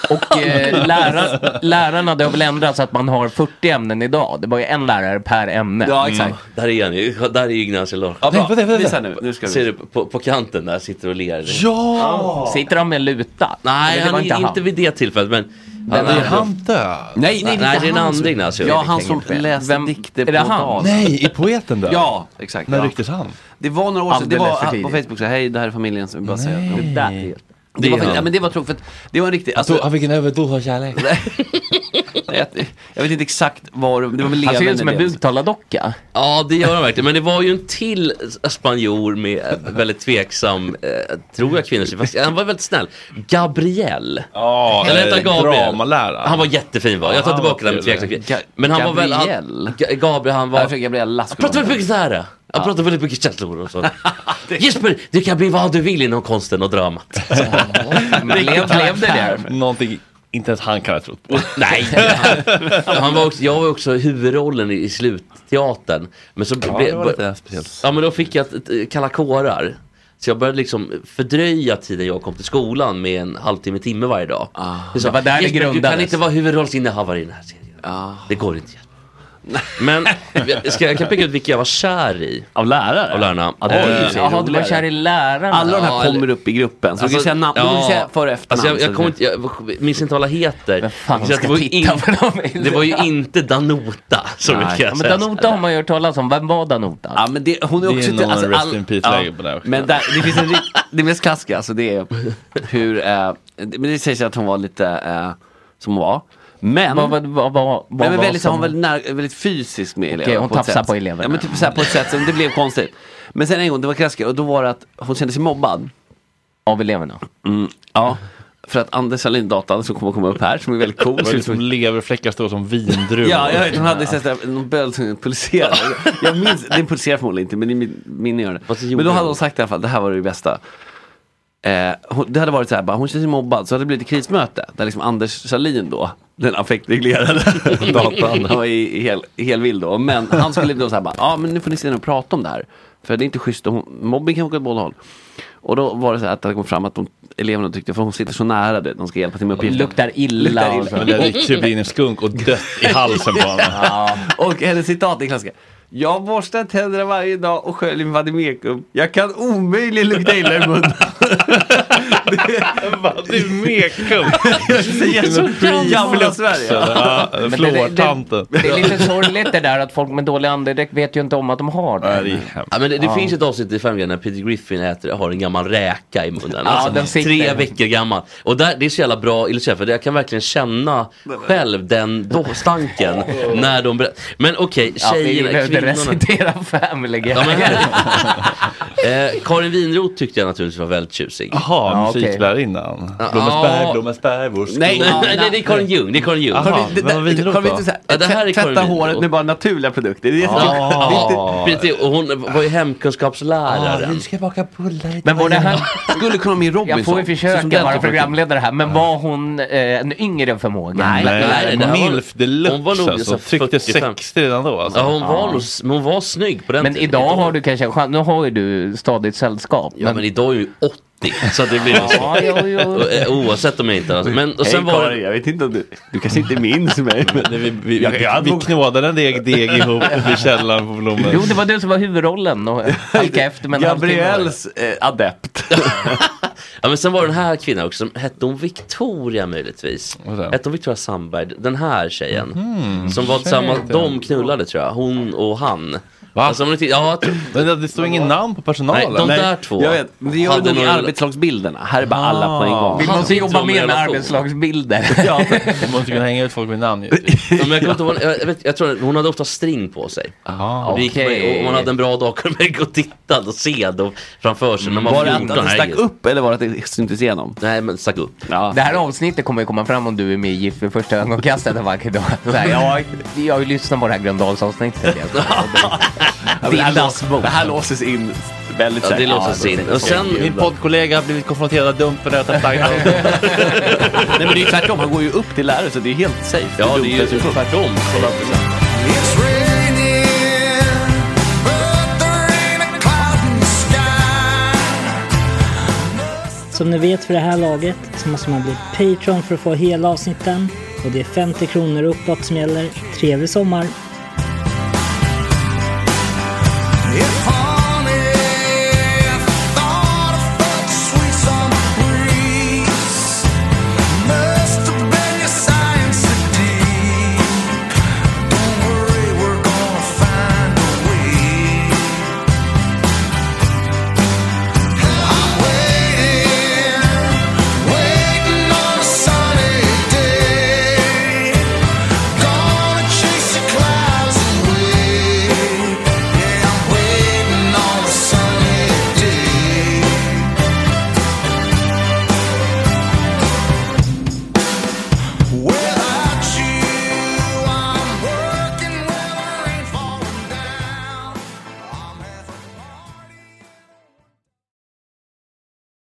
Och 0.09 0.37
eh, 0.37 0.87
lärar, 0.87 1.59
lärarna, 1.61 2.15
det 2.15 2.23
har 2.23 2.31
väl 2.31 2.41
ändrats 2.41 2.77
så 2.77 2.83
att 2.83 2.91
man 2.91 3.09
har 3.09 3.29
40 3.29 3.69
ämnen 3.69 4.01
idag. 4.01 4.37
Det 4.41 4.47
var 4.47 4.57
ju 4.57 4.63
en 4.63 4.85
lärare 4.85 5.19
per 5.19 5.47
ämne. 5.47 5.85
Ja, 5.89 6.07
exakt. 6.07 6.35
Där 6.55 6.67
är 6.67 6.83
han 6.83 6.93
ju. 6.93 7.15
Där 7.33 7.43
är 7.43 7.49
Ignacio 7.49 7.97
Lorca. 7.97 8.17
Ja, 8.21 8.31
bra. 8.31 8.39
vänta, 8.47 8.55
vänta. 8.65 8.77
Visa 8.77 8.99
nu, 8.99 9.17
nu 9.21 9.33
ska 9.33 9.47
Ser 9.47 9.65
du 9.65 9.73
på, 9.73 10.05
på 10.05 10.19
kanten 10.19 10.65
där, 10.65 10.79
sitter 10.79 11.07
och 11.09 11.15
ler. 11.15 11.45
Ja! 11.63 12.51
Sitter 12.53 12.75
han 12.75 12.89
med 12.89 13.01
luta? 13.01 13.57
Nej, 13.61 13.99
han 13.99 14.15
är 14.15 14.47
inte, 14.47 14.61
vid 14.61 14.75
det 14.75 14.91
tillfället, 14.91 15.28
men... 15.29 15.51
Han, 15.91 16.05
Är 16.05 16.25
han 16.25 16.53
död? 16.53 16.97
Nej, 17.15 17.41
nej, 17.43 17.57
Nej, 17.57 17.79
det 17.81 17.87
är 17.87 17.89
en 17.89 17.97
han 17.97 18.07
annan 18.13 18.27
Ignacio. 18.27 18.67
Ja, 18.67 18.83
han 18.87 19.01
som 19.01 19.21
läste 19.29 19.73
Vem- 19.73 19.85
dikter 19.85 20.21
är 20.21 20.43
på 20.43 20.49
dagen. 20.49 20.83
Nej, 20.85 21.25
är 21.25 21.29
poeten 21.29 21.81
död? 21.81 21.89
Ja, 21.93 22.27
exakt. 22.39 22.69
När 22.69 22.77
ja. 22.77 22.83
rycktes 22.83 23.07
han? 23.07 23.27
Det 23.57 23.69
var 23.69 23.91
några 23.91 24.03
år 24.03 24.13
sedan, 24.13 24.29
det 24.29 24.37
var 24.37 24.81
på. 24.83 24.89
Facebook 24.89 25.17
så 25.17 25.23
här, 25.23 25.31
hej 25.31 25.49
det 25.49 25.59
här 25.59 25.67
är 25.67 25.71
familjen 25.71 26.07
som 26.07 26.21
vi 26.21 26.27
bara 26.27 26.37
säger. 26.37 26.57
Nej. 26.57 26.81
Det, 26.81 26.93
där, 26.93 27.35
det, 27.77 27.89
Det 27.89 28.05
var, 28.05 28.15
ja, 28.15 28.21
men 28.21 28.33
det 28.33 28.39
var 28.39 28.49
tråkigt 28.49 28.67
för 28.67 28.73
att 28.73 28.83
det 29.11 29.19
var 29.21 29.27
en 29.27 29.31
riktig, 29.33 29.53
Alltså, 29.55 29.79
han 29.83 29.91
fick 29.91 30.03
en 30.03 30.11
överdos 30.11 30.51
av 30.51 30.61
kärlek. 30.61 30.95
jag, 32.25 32.45
jag 32.93 33.03
vet 33.03 33.11
inte 33.11 33.21
exakt 33.21 33.63
var, 33.71 34.01
det 34.01 34.07
var 34.07 34.45
Han 34.45 34.55
ser 34.55 34.69
ut 34.71 34.79
som 34.79 34.87
en 34.87 34.97
buktalardocka. 34.97 35.93
Ja, 36.13 36.45
det 36.49 36.55
gör 36.55 36.73
han 36.73 36.83
verkligen. 36.83 37.05
Men 37.05 37.13
det 37.13 37.19
var 37.21 37.41
ju 37.41 37.51
en 37.51 37.67
till 37.67 38.13
spanjor 38.43 39.15
med 39.15 39.37
eh, 39.37 39.71
väldigt 39.73 39.99
tveksam, 39.99 40.75
eh, 40.81 40.89
tror 41.35 41.55
jag 41.55 41.65
kvinnosyn. 41.65 41.99
Fast 41.99 42.19
Han 42.19 42.35
var 42.35 42.43
väldigt 42.43 42.63
snäll. 42.63 42.87
Gabriel. 43.27 44.23
Ja, 44.33 44.85
Eller 44.89 44.99
hette 45.01 45.15
han 45.15 45.23
Gabriel? 45.23 45.63
Dramalärare. 45.63 46.27
Han 46.27 46.39
var 46.39 46.45
jättefin 46.45 46.99
va? 46.99 47.13
Jag 47.15 47.23
tar 47.23 47.33
tillbaka 47.33 47.65
var 47.65 47.71
den 47.71 47.75
med 47.75 47.83
tveksam 47.83 48.09
Ga- 48.09 48.43
Men 48.55 48.71
han 48.71 48.83
var 48.83 48.93
väl... 48.93 49.13
Han, 49.13 49.27
Gabriel? 49.27 49.71
Ga- 49.77 49.95
Gabriel, 49.95 50.35
han 50.35 50.51
var... 50.51 50.59
Jag 50.59 50.69
försöker 50.69 50.83
Gabriella 50.83 51.23
Han 51.29 51.35
pratade 51.37 52.25
Han 52.53 52.63
pratade 52.63 52.83
väldigt 52.83 53.01
mycket 53.01 53.23
känslor 53.23 53.57
och 53.59 53.71
så. 53.71 53.85
Jesper, 54.59 54.97
du 55.11 55.21
kan 55.21 55.37
bli 55.37 55.49
vad 55.49 55.71
du 55.71 55.81
vill 55.81 56.01
inom 56.01 56.21
konsten 56.21 56.61
och 56.61 56.69
dramat. 56.69 57.17
Men 58.23 58.27
blev, 58.27 58.67
blev 58.67 58.99
det 58.99 59.37
det? 59.47 59.49
Någonting 59.55 59.99
inte 60.31 60.51
ens 60.51 60.59
han 60.61 60.81
kan 60.81 60.93
ha 60.93 61.01
trott 61.01 61.27
på. 61.27 61.39
Nej, 61.57 61.87
han, 62.85 62.95
han 62.97 63.13
var 63.13 63.25
också, 63.25 63.43
jag 63.43 63.61
var 63.61 63.69
också 63.69 63.91
huvudrollen 63.93 64.71
i, 64.71 64.73
i 64.73 64.89
slutteatern. 64.89 66.07
Men 66.33 66.45
så 66.45 66.55
Ja, 66.67 66.77
blev- 66.77 66.87
det 66.91 66.95
var 66.97 67.05
lite 67.05 67.35
speciellt. 67.35 67.79
Ja 67.83 67.91
men 67.91 68.03
då 68.03 68.11
fick 68.11 68.35
jag 68.35 68.45
kalla 68.91 69.09
kårar. 69.09 69.75
Så 70.21 70.29
jag 70.29 70.37
började 70.37 70.57
liksom 70.57 70.91
fördröja 71.05 71.75
tiden 71.75 72.07
jag 72.07 72.21
kom 72.21 72.33
till 72.35 72.43
skolan 72.45 73.01
med 73.01 73.21
en 73.21 73.35
halvtimme, 73.35 73.79
timme 73.79 74.05
varje 74.05 74.25
dag. 74.25 74.47
Det, 74.93 74.99
Det 74.99 75.09
var 75.09 75.21
där 75.21 75.41
det 75.41 75.47
Du 75.47 75.59
kan 75.59 75.71
grundades." 75.73 76.01
inte 76.01 76.17
vara 76.17 76.29
huvudrollsinnehavare 76.29 77.19
i 77.21 77.25
den 77.25 77.33
här 77.33 77.43
serien. 77.43 78.15
Det 78.29 78.35
går 78.35 78.55
inte. 78.55 78.71
Men 79.81 80.07
ska, 80.71 80.85
jag 80.85 80.97
kan 80.97 81.07
peka 81.07 81.23
ut 81.23 81.31
vilka 81.31 81.51
jag 81.51 81.57
var 81.57 81.65
kär 81.65 82.21
i. 82.21 82.43
Av 82.53 82.67
lärare? 82.67 83.13
Av 83.13 83.19
lärarna. 83.19 83.53
Ja, 83.59 83.67
det 83.67 83.73
är 83.75 83.87
ju 83.99 84.05
Eh, 84.05 84.09
så 84.11 84.17
Jaha, 84.17 84.41
du 84.45 84.51
var 84.51 84.63
kär 84.63 84.83
i 84.83 84.91
lärarna? 84.91 85.51
Alla 85.53 85.71
de 85.71 85.81
här 85.85 85.93
Ja, 85.93 86.03
kommer 86.03 86.17
eller- 86.23 86.29
upp 86.29 86.47
i 86.47 86.51
gruppen, 86.51 86.97
så 86.97 87.01
du 87.01 87.03
Alltså, 87.03 87.17
kan 87.17 87.23
säga 87.23 87.33
namn, 87.33 87.53
du 87.55 87.61
kan 87.61 87.83
säga 87.83 88.07
före 88.13 88.29
och 88.29 88.33
efternamn. 88.33 88.67
Alltså 88.67 88.85
jag, 88.85 88.95
jag, 88.99 89.05
inte, 89.07 89.23
jag 89.23 89.81
minns 89.81 90.01
inte 90.01 90.13
vad 90.13 90.23
alla 90.23 90.31
heter. 90.31 90.89
Fan 90.89 91.25
ska 91.25 91.35
det, 91.35 91.47
var 91.47 91.73
in, 91.73 91.87
på 91.87 92.11
dem? 92.11 92.31
det 92.63 92.69
var 92.69 92.83
ju 92.83 92.95
inte 92.97 93.41
Danota 93.41 94.21
som 94.37 94.55
Nej. 94.55 94.65
kan 94.77 94.87
Ja, 94.87 94.95
men. 94.95 95.09
Danota 95.19 95.49
har 95.49 95.57
man 95.57 95.71
ju 95.71 95.77
hört 95.77 95.87
talas 95.87 96.17
om. 96.17 96.29
Vem 96.29 96.47
var 96.47 96.65
Danota? 96.65 97.11
Ja 97.15 97.27
men 97.29 97.43
det, 97.43 97.57
hon 97.63 97.83
är 97.83 97.87
Det 97.87 97.93
är 97.93 97.97
också... 97.97 98.11
någon 98.11 98.31
alltså, 98.31 98.47
rest 98.47 98.73
in 98.73 98.85
peace-läge 98.85 99.31
på 99.31 99.43
det 99.43 99.55
också. 99.55 99.69
Men 99.69 99.87
där, 99.87 100.01
det 100.15 100.21
finns 100.23 100.37
en 100.37 100.55
det 100.91 101.03
mest 101.03 101.21
klassiska, 101.21 101.57
alltså 101.57 101.73
det 101.73 101.95
är 101.95 102.05
hur, 102.69 103.07
eh, 103.07 103.33
men 103.57 103.81
det 103.81 103.99
sägs 103.99 104.21
att 104.21 104.35
hon 104.35 104.45
var 104.45 104.57
lite 104.57 104.87
eh, 104.87 105.31
som 105.79 105.93
hon 105.93 106.01
var. 106.01 106.21
Men, 106.59 106.95
Vad, 106.95 107.09
vad, 107.09 107.53
vad, 107.53 107.53
vad, 107.53 107.85
men, 107.89 108.19
väldigt, 108.19 108.41
så, 108.41 108.49
hon 108.49 108.53
som- 108.53 108.61
var 108.61 108.67
väldigt, 108.67 108.81
när, 108.81 109.13
väldigt 109.13 109.33
fysisk 109.33 109.95
med 109.95 110.07
eleverna. 110.07 110.23
Okej, 110.25 110.37
hon 110.37 110.49
på 110.49 110.55
ett 110.55 110.65
tafsar 110.65 110.73
sätt. 110.81 110.87
på 110.87 110.95
eleverna. 110.95 111.23
Ja 111.23 111.29
men 111.29 111.39
typ 111.39 111.55
så 111.55 111.65
här, 111.65 111.71
på 111.71 111.81
ett 111.81 111.91
sätt 111.91 112.09
som 112.09 112.25
det 112.25 112.33
blev 112.33 112.49
konstigt. 112.49 112.89
Men 113.29 113.47
sen 113.47 113.59
en 113.59 113.69
gång, 113.69 113.81
det 113.81 113.87
var 113.87 113.93
klassiker, 113.93 114.27
och 114.27 114.35
då 114.35 114.43
var 114.43 114.63
det 114.63 114.69
att 114.69 114.85
hon 114.97 115.15
kände 115.15 115.33
sig 115.33 115.41
mobbad. 115.41 115.89
Av 116.63 116.81
eleverna? 116.81 117.19
Mm, 117.45 117.67
ja. 117.93 118.17
För 118.67 118.79
att 118.79 118.87
Anders 118.95 119.21
Sahlin, 119.21 119.47
datan 119.47 119.83
som 119.83 119.95
kommer 119.95 120.11
komma 120.11 120.27
upp 120.27 120.41
här, 120.41 120.57
som 120.57 120.73
är 120.73 120.77
väldigt 120.77 120.99
cool. 120.99 121.17
Det 121.17 121.23
var 121.23 121.33
liksom 121.33 121.59
leverfläckar 121.59 122.31
står 122.31 122.49
som 122.49 122.67
vindruvor. 122.67 123.29
Ja, 123.29 123.51
jag 123.51 123.59
vet, 123.59 123.77
hon 123.77 123.85
hade 123.85 124.05
här, 124.05 124.47
någon 124.47 124.69
böld 124.69 124.95
som 124.95 125.15
pulserade. 125.15 125.75
Jag 126.23 126.37
minns, 126.37 126.65
den 126.69 126.87
pulserar 126.87 127.17
förmodligen 127.17 127.45
inte, 127.45 127.55
men 127.55 127.69
i 127.71 127.75
mitt 127.75 127.89
minne 128.05 128.41
gör 128.43 128.53
det. 128.53 128.95
Men 128.95 129.05
då 129.05 129.11
hade 129.11 129.25
hon 129.25 129.35
sagt 129.35 129.59
i 129.59 129.61
alla 129.61 129.69
fall, 129.69 129.81
det 129.81 129.87
här 129.87 130.01
var 130.01 130.11
det 130.11 130.21
bästa. 130.21 130.59
Eh, 131.61 131.91
hon, 132.09 132.25
det 132.27 132.39
hade 132.39 132.51
varit 132.51 132.69
så 132.69 132.75
här, 132.75 132.81
bara, 132.81 132.97
hon 132.97 133.07
kände 133.07 133.23
sig 133.23 133.29
mobbad, 133.31 133.67
så 133.67 133.75
hade 133.75 133.81
det 133.81 133.87
blivit 133.87 134.01
ett 134.01 134.09
krismöte. 134.09 134.65
Där 134.73 134.85
liksom 134.85 135.01
Anders 135.01 135.31
Sahlin 135.31 135.89
då, 135.89 136.11
den 136.35 136.55
affektreglerade 136.55 137.43
datan, 137.93 138.45
han 138.45 138.47
var 138.57 138.65
i, 138.65 138.97
i 138.97 139.01
hel, 139.01 139.21
i 139.35 139.43
hel 139.43 139.61
vild 139.61 139.81
då. 139.81 139.97
Men 139.97 140.27
han 140.31 140.53
skulle 140.53 140.73
då 140.73 140.89
säga, 140.89 141.13
ja 141.17 141.37
men 141.37 141.53
nu 141.53 141.59
får 141.59 141.71
ni 141.71 141.77
ner 141.83 141.95
och 141.95 142.01
prata 142.01 142.35
om 142.35 142.43
det 142.43 142.49
här. 142.49 142.65
För 143.03 143.17
det 143.17 143.23
är 143.23 143.25
inte 143.25 143.39
schysst, 143.39 143.67
och 143.67 143.73
hon, 143.73 143.99
mobbing 144.01 144.35
kan 144.35 144.49
gå 144.49 144.57
åt 144.57 144.63
båda 144.63 144.81
håll. 144.81 144.93
Och 145.61 145.75
då 145.75 145.93
var 145.93 146.13
det 146.13 146.19
så 146.19 146.25
här 146.25 146.33
att 146.33 146.41
det 146.41 146.53
kom 146.53 146.63
fram 146.63 146.85
att 146.85 146.95
de, 146.95 147.07
eleverna 147.37 147.69
tyckte, 147.69 147.93
för 147.93 148.01
hon 148.01 148.13
sitter 148.13 148.33
så 148.33 148.43
nära 148.43 148.81
det, 148.81 148.93
de 148.93 149.07
ska 149.07 149.19
hjälpa 149.19 149.37
till 149.37 149.47
med 149.47 149.57
uppgiften. 149.57 149.77
Luktar 149.77 150.11
illa 150.15 150.75
Luktar 150.77 150.89
så. 150.89 150.95
Men 150.97 151.07
det 151.07 151.13
hade 151.13 151.31
krypit 151.31 151.65
in 151.65 151.77
en 151.77 151.85
skunk 151.85 152.21
och 152.21 152.31
dött 152.31 152.59
i 152.81 152.87
halsen 152.87 153.33
på 153.33 153.47
honom. 153.47 154.17
Och 154.37 154.61
hennes 154.61 154.85
citat 154.85 155.21
är 155.21 155.25
klassiska. 155.25 155.55
Jag 155.89 156.23
borstar 156.23 156.63
tänderna 156.63 157.05
varje 157.05 157.37
dag 157.37 157.67
och 157.67 157.75
sköljer 157.75 158.05
med 158.05 158.13
vadimekum. 158.13 158.83
Jag 158.91 159.11
kan 159.11 159.35
omöjligen 159.35 160.09
lukta 160.09 160.35
illa 160.35 160.55
i 160.55 160.67
munnen. 160.67 160.93
Jag 164.67 164.85
säger 164.85 165.29
så 165.31 165.89
gamla 165.89 166.31
Sverige. 166.31 166.67
Ja, 166.73 167.29
det- 167.41 167.51
Flårtanten. 167.51 168.47
Det 168.49 168.57
är 168.69 168.75
lite 168.77 168.97
sorgligt 169.03 169.51
det 169.51 169.59
där 169.59 169.79
att 169.79 169.93
folk 169.93 170.09
med 170.09 170.23
dålig 170.25 170.47
andedräkt 170.49 170.93
vet 170.93 171.15
ju 171.15 171.21
inte 171.21 171.35
om 171.35 171.49
att 171.49 171.57
de 171.57 171.69
har 171.69 171.99
Ja, 172.03 172.09
det 172.09 172.17
är 172.17 172.23
det. 172.23 172.39
Ja, 172.71 172.79
men 172.79 172.89
det, 172.89 172.97
det 172.97 173.13
finns 173.17 173.31
ju 173.33 173.35
ett 173.35 173.41
avsnitt 173.43 173.71
i 173.71 173.79
Family 173.79 174.05
när 174.05 174.17
Peter 174.17 174.39
Griffin 174.47 174.81
äter, 174.81 175.11
har 175.11 175.31
en 175.31 175.39
gammal 175.39 175.67
räka 175.67 176.25
i 176.25 176.31
munnen. 176.31 176.61
Ja, 176.65 176.71
alltså, 176.71 177.19
tre 177.23 177.53
veckor 177.53 177.85
gammal. 177.85 178.21
Och 178.43 178.57
där, 178.57 178.75
det 178.79 178.85
är 178.85 178.89
så 178.89 179.01
jävla 179.01 179.17
bra 179.17 179.49
illustrerat 179.49 179.77
för 179.77 179.87
jag 179.87 180.01
kan 180.01 180.13
verkligen 180.13 180.41
känna 180.41 181.05
själv 181.47 181.87
den 181.87 182.29
då, 182.29 182.45
stanken 182.53 183.23
när 183.55 183.81
de. 183.81 184.05
Men 184.37 184.55
okej, 184.57 184.93
Ja, 184.95 185.11
vi 185.15 185.23
tjejerna, 185.23 185.51
behövde 185.51 185.75
kvinnorna. 185.81 186.11
recitera 186.11 186.53
Family 186.89 187.19
Guy. 187.19 187.33
Ja, 187.33 187.41
eh, 189.09 189.31
Karin 189.45 189.71
Winroth 189.71 190.15
tyckte 190.15 190.39
jag 190.39 190.47
naturligtvis 190.47 190.79
var 190.79 190.85
väldigt 190.85 191.08
tjusig. 191.11 191.49
Jaha, 191.53 191.91
Ja, 191.91 192.11
musiklärarinnan. 192.15 193.11
Blommensberg, 193.91 194.49
vår 194.49 194.65
skog. 194.65 194.79
Nej, 194.79 194.99
Nej, 194.99 195.09
Ja, 195.09 195.21
nej, 195.21 195.37
nej, 195.37 195.49
det 195.51 195.57
är 195.57 195.61
Karin 195.63 195.87
Ljung. 195.87 196.11
Det 196.11 196.19
är 196.19 196.21
Karin 196.21 196.41
Ljung. 196.41 196.55
Aha. 196.55 196.69
Har 196.69 197.21
vi, 197.61 197.69
inte 197.69 197.83
så 197.83 197.91
Ja, 198.09 198.17
det 198.17 198.25
här 198.25 198.47
är 198.47 198.53
tvätta 198.53 198.81
håret 198.81 199.19
med 199.19 199.29
bara 199.29 199.43
naturliga 199.43 199.91
produkter. 199.91 200.31
Det 200.31 200.37
är 200.43 200.47
det 200.47 200.53
Ja. 200.53 201.65
Precis, 201.67 201.99
och 201.99 202.09
hon 202.09 202.45
var 202.53 202.61
ju 202.63 202.69
hemkunskapslärare. 202.69 204.19
ska 204.19 204.37
baka 204.37 204.67
bullar 204.77 205.21
Men 205.23 205.37
var 205.37 205.49
det 205.49 205.55
här, 205.55 205.79
skulle 206.17 206.37
kunna 206.37 206.49
vara 206.55 206.59
med 206.59 206.67
i 206.67 206.71
Robinson. 206.71 206.97
jag 206.97 207.05
får 207.05 207.19
ju 207.19 207.25
försöka 207.25 207.83
vara 207.83 207.99
programledare 207.99 208.59
här, 208.59 208.71
men 208.71 208.93
var 208.93 209.15
hon 209.17 209.59
eh, 209.59 209.67
en 209.99 210.21
yngre 210.21 210.59
förmåga? 210.59 210.93
Nej. 210.93 211.23
Nej, 211.25 211.45
Nej, 211.49 211.77
det 211.77 211.87
Milf 211.87 212.33
deluxe 212.33 212.75
hon 212.75 212.83
var 212.83 212.95
nog 212.95 213.09
alltså. 213.09 213.37
så 213.39 213.49
Tryckte 213.49 213.79
45. 213.79 214.13
60 214.17 214.41
redan 214.41 214.63
då 214.63 214.79
alltså. 214.79 214.99
Ja, 214.99 215.05
hon 215.05 215.21
var, 215.21 215.51
nog, 215.51 215.61
hon 215.93 216.03
var 216.03 216.21
snygg 216.21 216.67
på 216.67 216.73
den 216.73 216.83
Men 216.83 216.93
tiden. 216.93 217.09
idag 217.09 217.35
har 217.35 217.51
du 217.51 217.61
kanske 217.61 218.07
nu 218.07 218.17
har 218.17 218.45
ju 218.45 218.51
du 218.51 218.97
stadigt 218.97 219.35
sällskap. 219.35 219.93
Ja 219.97 220.13
men 220.13 220.23
idag 220.23 220.55
är 220.55 220.59
ju 220.59 220.67
80 220.79 220.97
så 221.53 221.65
det 221.65 221.79
blir 221.79 221.93
Ja, 221.93 222.37
jo, 222.43 222.55
jo. 222.65 223.01
Eh, 223.01 223.27
Oavsett 223.31 223.79
om 223.79 223.87
jag 223.89 223.97
inte 223.97 224.17
alltså. 224.17 224.33
Men 224.33 224.53
och 224.53 224.67
sen 224.67 224.85
Hej 224.85 224.93
var 224.93 225.03
Karin, 225.03 225.23
jag 225.23 225.31
vet 225.31 225.47
inte 225.47 225.65
om 225.65 225.73
du, 225.73 225.83
du 226.11 226.19
kanske 226.19 226.39
inte 226.39 226.55
minns 226.55 226.97
mig. 226.97 227.25
Men 227.33 227.43
Det, 227.51 227.57
vi, 227.57 227.69
vi, 227.83 228.03
Jag- 228.03 228.11
vi, 228.11 228.23
jag 228.23 228.41
vi 228.41 228.51
knådade 228.51 229.07
en 229.07 229.15
deg, 229.15 229.45
deg 229.45 229.73
ihop 229.77 230.03
vid 230.27 230.39
källaren 230.39 230.87
på 230.87 230.93
Blommen. 230.93 231.29
Jo, 231.33 231.41
det 231.47 231.53
var 231.53 231.65
du 231.65 231.79
som 231.79 231.89
var 231.89 231.97
huvudrollen 231.97 232.67
och 232.67 232.83
halka 233.13 233.43
efter 233.45 233.69
med 233.69 233.77
en. 233.77 233.89
Gabriels 233.89 234.65
eh, 234.65 234.93
adept. 235.01 235.63
Ja 236.81 236.87
men 236.89 236.97
sen 236.97 237.11
var 237.11 237.21
den 237.21 237.35
här 237.35 237.55
kvinnan 237.55 237.85
också, 237.85 237.97
som- 237.97 238.21
hette 238.21 238.45
hon 238.45 238.57
Victoria 238.57 239.47
möjligtvis? 239.47 240.17
Hette 240.51 240.59
hon 240.63 240.71
Victoria 240.71 240.95
Sandberg? 240.95 241.47
Den 241.57 241.75
här 241.75 242.09
tjejen. 242.09 242.49
Mhm. 242.49 243.09
som 243.09 243.25
var 243.25 243.37
tillsammans, 243.39 243.79
de 243.89 244.19
knullade 244.19 244.65
tror 244.65 244.83
jag, 244.83 244.91
hon 244.91 245.33
och 245.33 245.59
han. 245.59 245.97
Va? 246.33 246.43
Alltså, 246.43 246.63
om 246.63 246.71
ni 246.71 246.77
tittar- 246.77 246.97
ja, 247.05 247.17
tror- 247.21 247.37
Men 247.53 247.81
det, 247.81 247.87
står 247.87 248.05
ingen 248.05 248.27
namn 248.27 248.55
på 248.55 248.61
personalen. 248.61 249.13
Nej, 249.13 249.37
de 249.37 249.41
där 249.43 249.55
två. 249.55 249.83
Jag 249.83 249.91
vet, 249.91 250.11
men 250.17 250.31
det 250.31 250.39
gör 250.39 250.57
nog 250.61 250.77
i 250.77 250.85
arbetslagsbilderna. 250.85 251.79
Här 251.83 252.01
är 252.01 252.05
bara 252.05 252.19
alla 252.19 252.59
på 252.59 252.65
en 252.65 252.71
gång. 252.71 252.97
Vi 252.99 253.05
Han 253.05 253.15
måste 253.17 253.27
sitter 253.27 253.47
jobba 253.47 253.65
mer 253.65 253.87
med 253.87 253.95
arbetslagsbilder. 253.95 255.05
Ja. 255.25 255.41
Du 255.85 255.91
måste 255.91 256.11
kunna 256.11 256.25
hänga 256.25 256.43
ut 256.43 256.53
folk 256.53 256.69
med 256.69 256.79
namn 256.79 256.99
men 257.49 257.71
jag, 257.71 257.83
inte 257.83 258.03
ihåg, 258.03 258.15
jag, 258.21 258.45
vet, 258.45 258.57
jag 258.65 258.77
tror 258.77 258.91
att 258.91 258.99
hon 259.01 259.15
hade 259.15 259.29
ofta 259.29 259.45
string 259.45 259.89
på 259.89 260.09
sig. 260.09 260.31
Aha. 260.45 260.85
Och 260.91 260.99
med, 260.99 261.51
och 261.51 261.59
om 261.59 261.65
man 261.65 261.73
hade 261.73 261.89
en 261.89 261.97
bra 261.97 262.17
dag 262.17 262.35
kunde 262.35 262.57
man 262.63 262.71
gå 262.71 262.83
och 262.83 262.93
titta 262.93 263.39
och 263.39 263.53
se 263.53 263.91
då 263.91 264.11
framför 264.41 264.77
sig 264.77 264.93
när 264.93 265.01
man 265.01 265.13
Var 265.13 265.25
det 265.25 265.31
att, 265.31 265.37
14. 265.39 265.59
att 265.59 265.65
det 265.65 265.71
stack 265.71 265.89
upp 265.89 266.25
eller 266.25 266.41
var 266.41 266.49
det 266.57 266.65
att 266.65 266.75
det 266.75 266.87
syntes 266.87 267.21
igenom? 267.21 267.55
Nej 267.61 267.81
men 267.81 267.97
stack 267.97 268.17
upp. 268.17 268.31
Ja. 268.49 268.71
Det 268.75 268.81
här 268.81 268.93
avsnittet 268.93 269.45
kommer 269.45 269.61
ju 269.61 269.65
komma 269.65 269.85
fram 269.85 270.07
om 270.07 270.15
du 270.15 270.33
är 270.33 270.37
med 270.37 270.51
i 270.51 270.53
GIF 270.53 270.83
vid 270.83 270.93
första 270.93 271.15
ögonkastet 271.17 271.75
en 271.75 271.85
vacker 271.85 272.11
dag. 272.11 272.23
Jag 273.35 273.53
har 273.53 273.59
ju 273.59 273.65
lyssnat 273.65 273.99
på 273.99 274.07
det 274.07 274.13
här 274.13 274.19
Gröndalsavsnittet. 274.19 275.15
Ja, 276.61 276.69
men 276.69 276.71
det, 277.41 277.47
här 277.49 277.65
låses 277.65 278.01
in 278.01 278.31
Väldigt 278.77 279.03
Ja, 279.03 279.09
det 279.09 279.15
säkert. 279.15 279.29
låtsas 279.29 279.65
in. 279.65 279.89
Och 279.89 280.01
sen, 280.01 280.25
Min 280.41 280.53
poddkollega 280.53 281.17
har 281.17 281.23
blivit 281.23 281.45
konfronterad 281.45 281.87
av 281.87 281.97
Dumpen 281.97 282.33
och 282.33 282.39
jag 282.39 282.45
flaggan. 282.61 282.89
Nej 283.05 284.39
men 284.39 284.47
det 284.47 284.53
är 284.53 284.55
ju 284.55 284.65
tvärtom, 284.65 284.99
han 284.99 285.11
går 285.11 285.21
ju 285.21 285.29
upp 285.31 285.55
till 285.55 285.67
lärare 285.67 285.89
så 285.89 285.99
det 285.99 286.09
är 286.09 286.13
helt 286.13 286.45
safe. 286.45 286.67
ja 286.77 286.97
det 286.97 287.11
är 287.13 287.19
ju 287.33 287.39
tvärtom. 287.39 287.95
Som 296.71 296.89
ni 296.89 296.97
vet 296.97 297.23
för 297.23 297.33
det 297.33 297.39
här 297.39 297.57
laget 297.57 297.97
så 298.17 298.29
måste 298.29 298.49
man 298.49 298.61
bli 298.61 298.75
Patreon 298.97 299.43
för 299.43 299.55
att 299.55 299.61
få 299.61 299.73
hela 299.73 300.09
avsnitten. 300.09 300.69
Och 301.05 301.11
det 301.11 301.19
är 301.19 301.23
50 301.23 301.65
kronor 301.67 302.03
uppåt 302.03 302.45
som 302.45 302.57
gäller. 302.57 302.89
Trevlig 303.19 303.49
sommar! 303.49 304.08
It's 307.21 307.39
hard. 307.45 307.68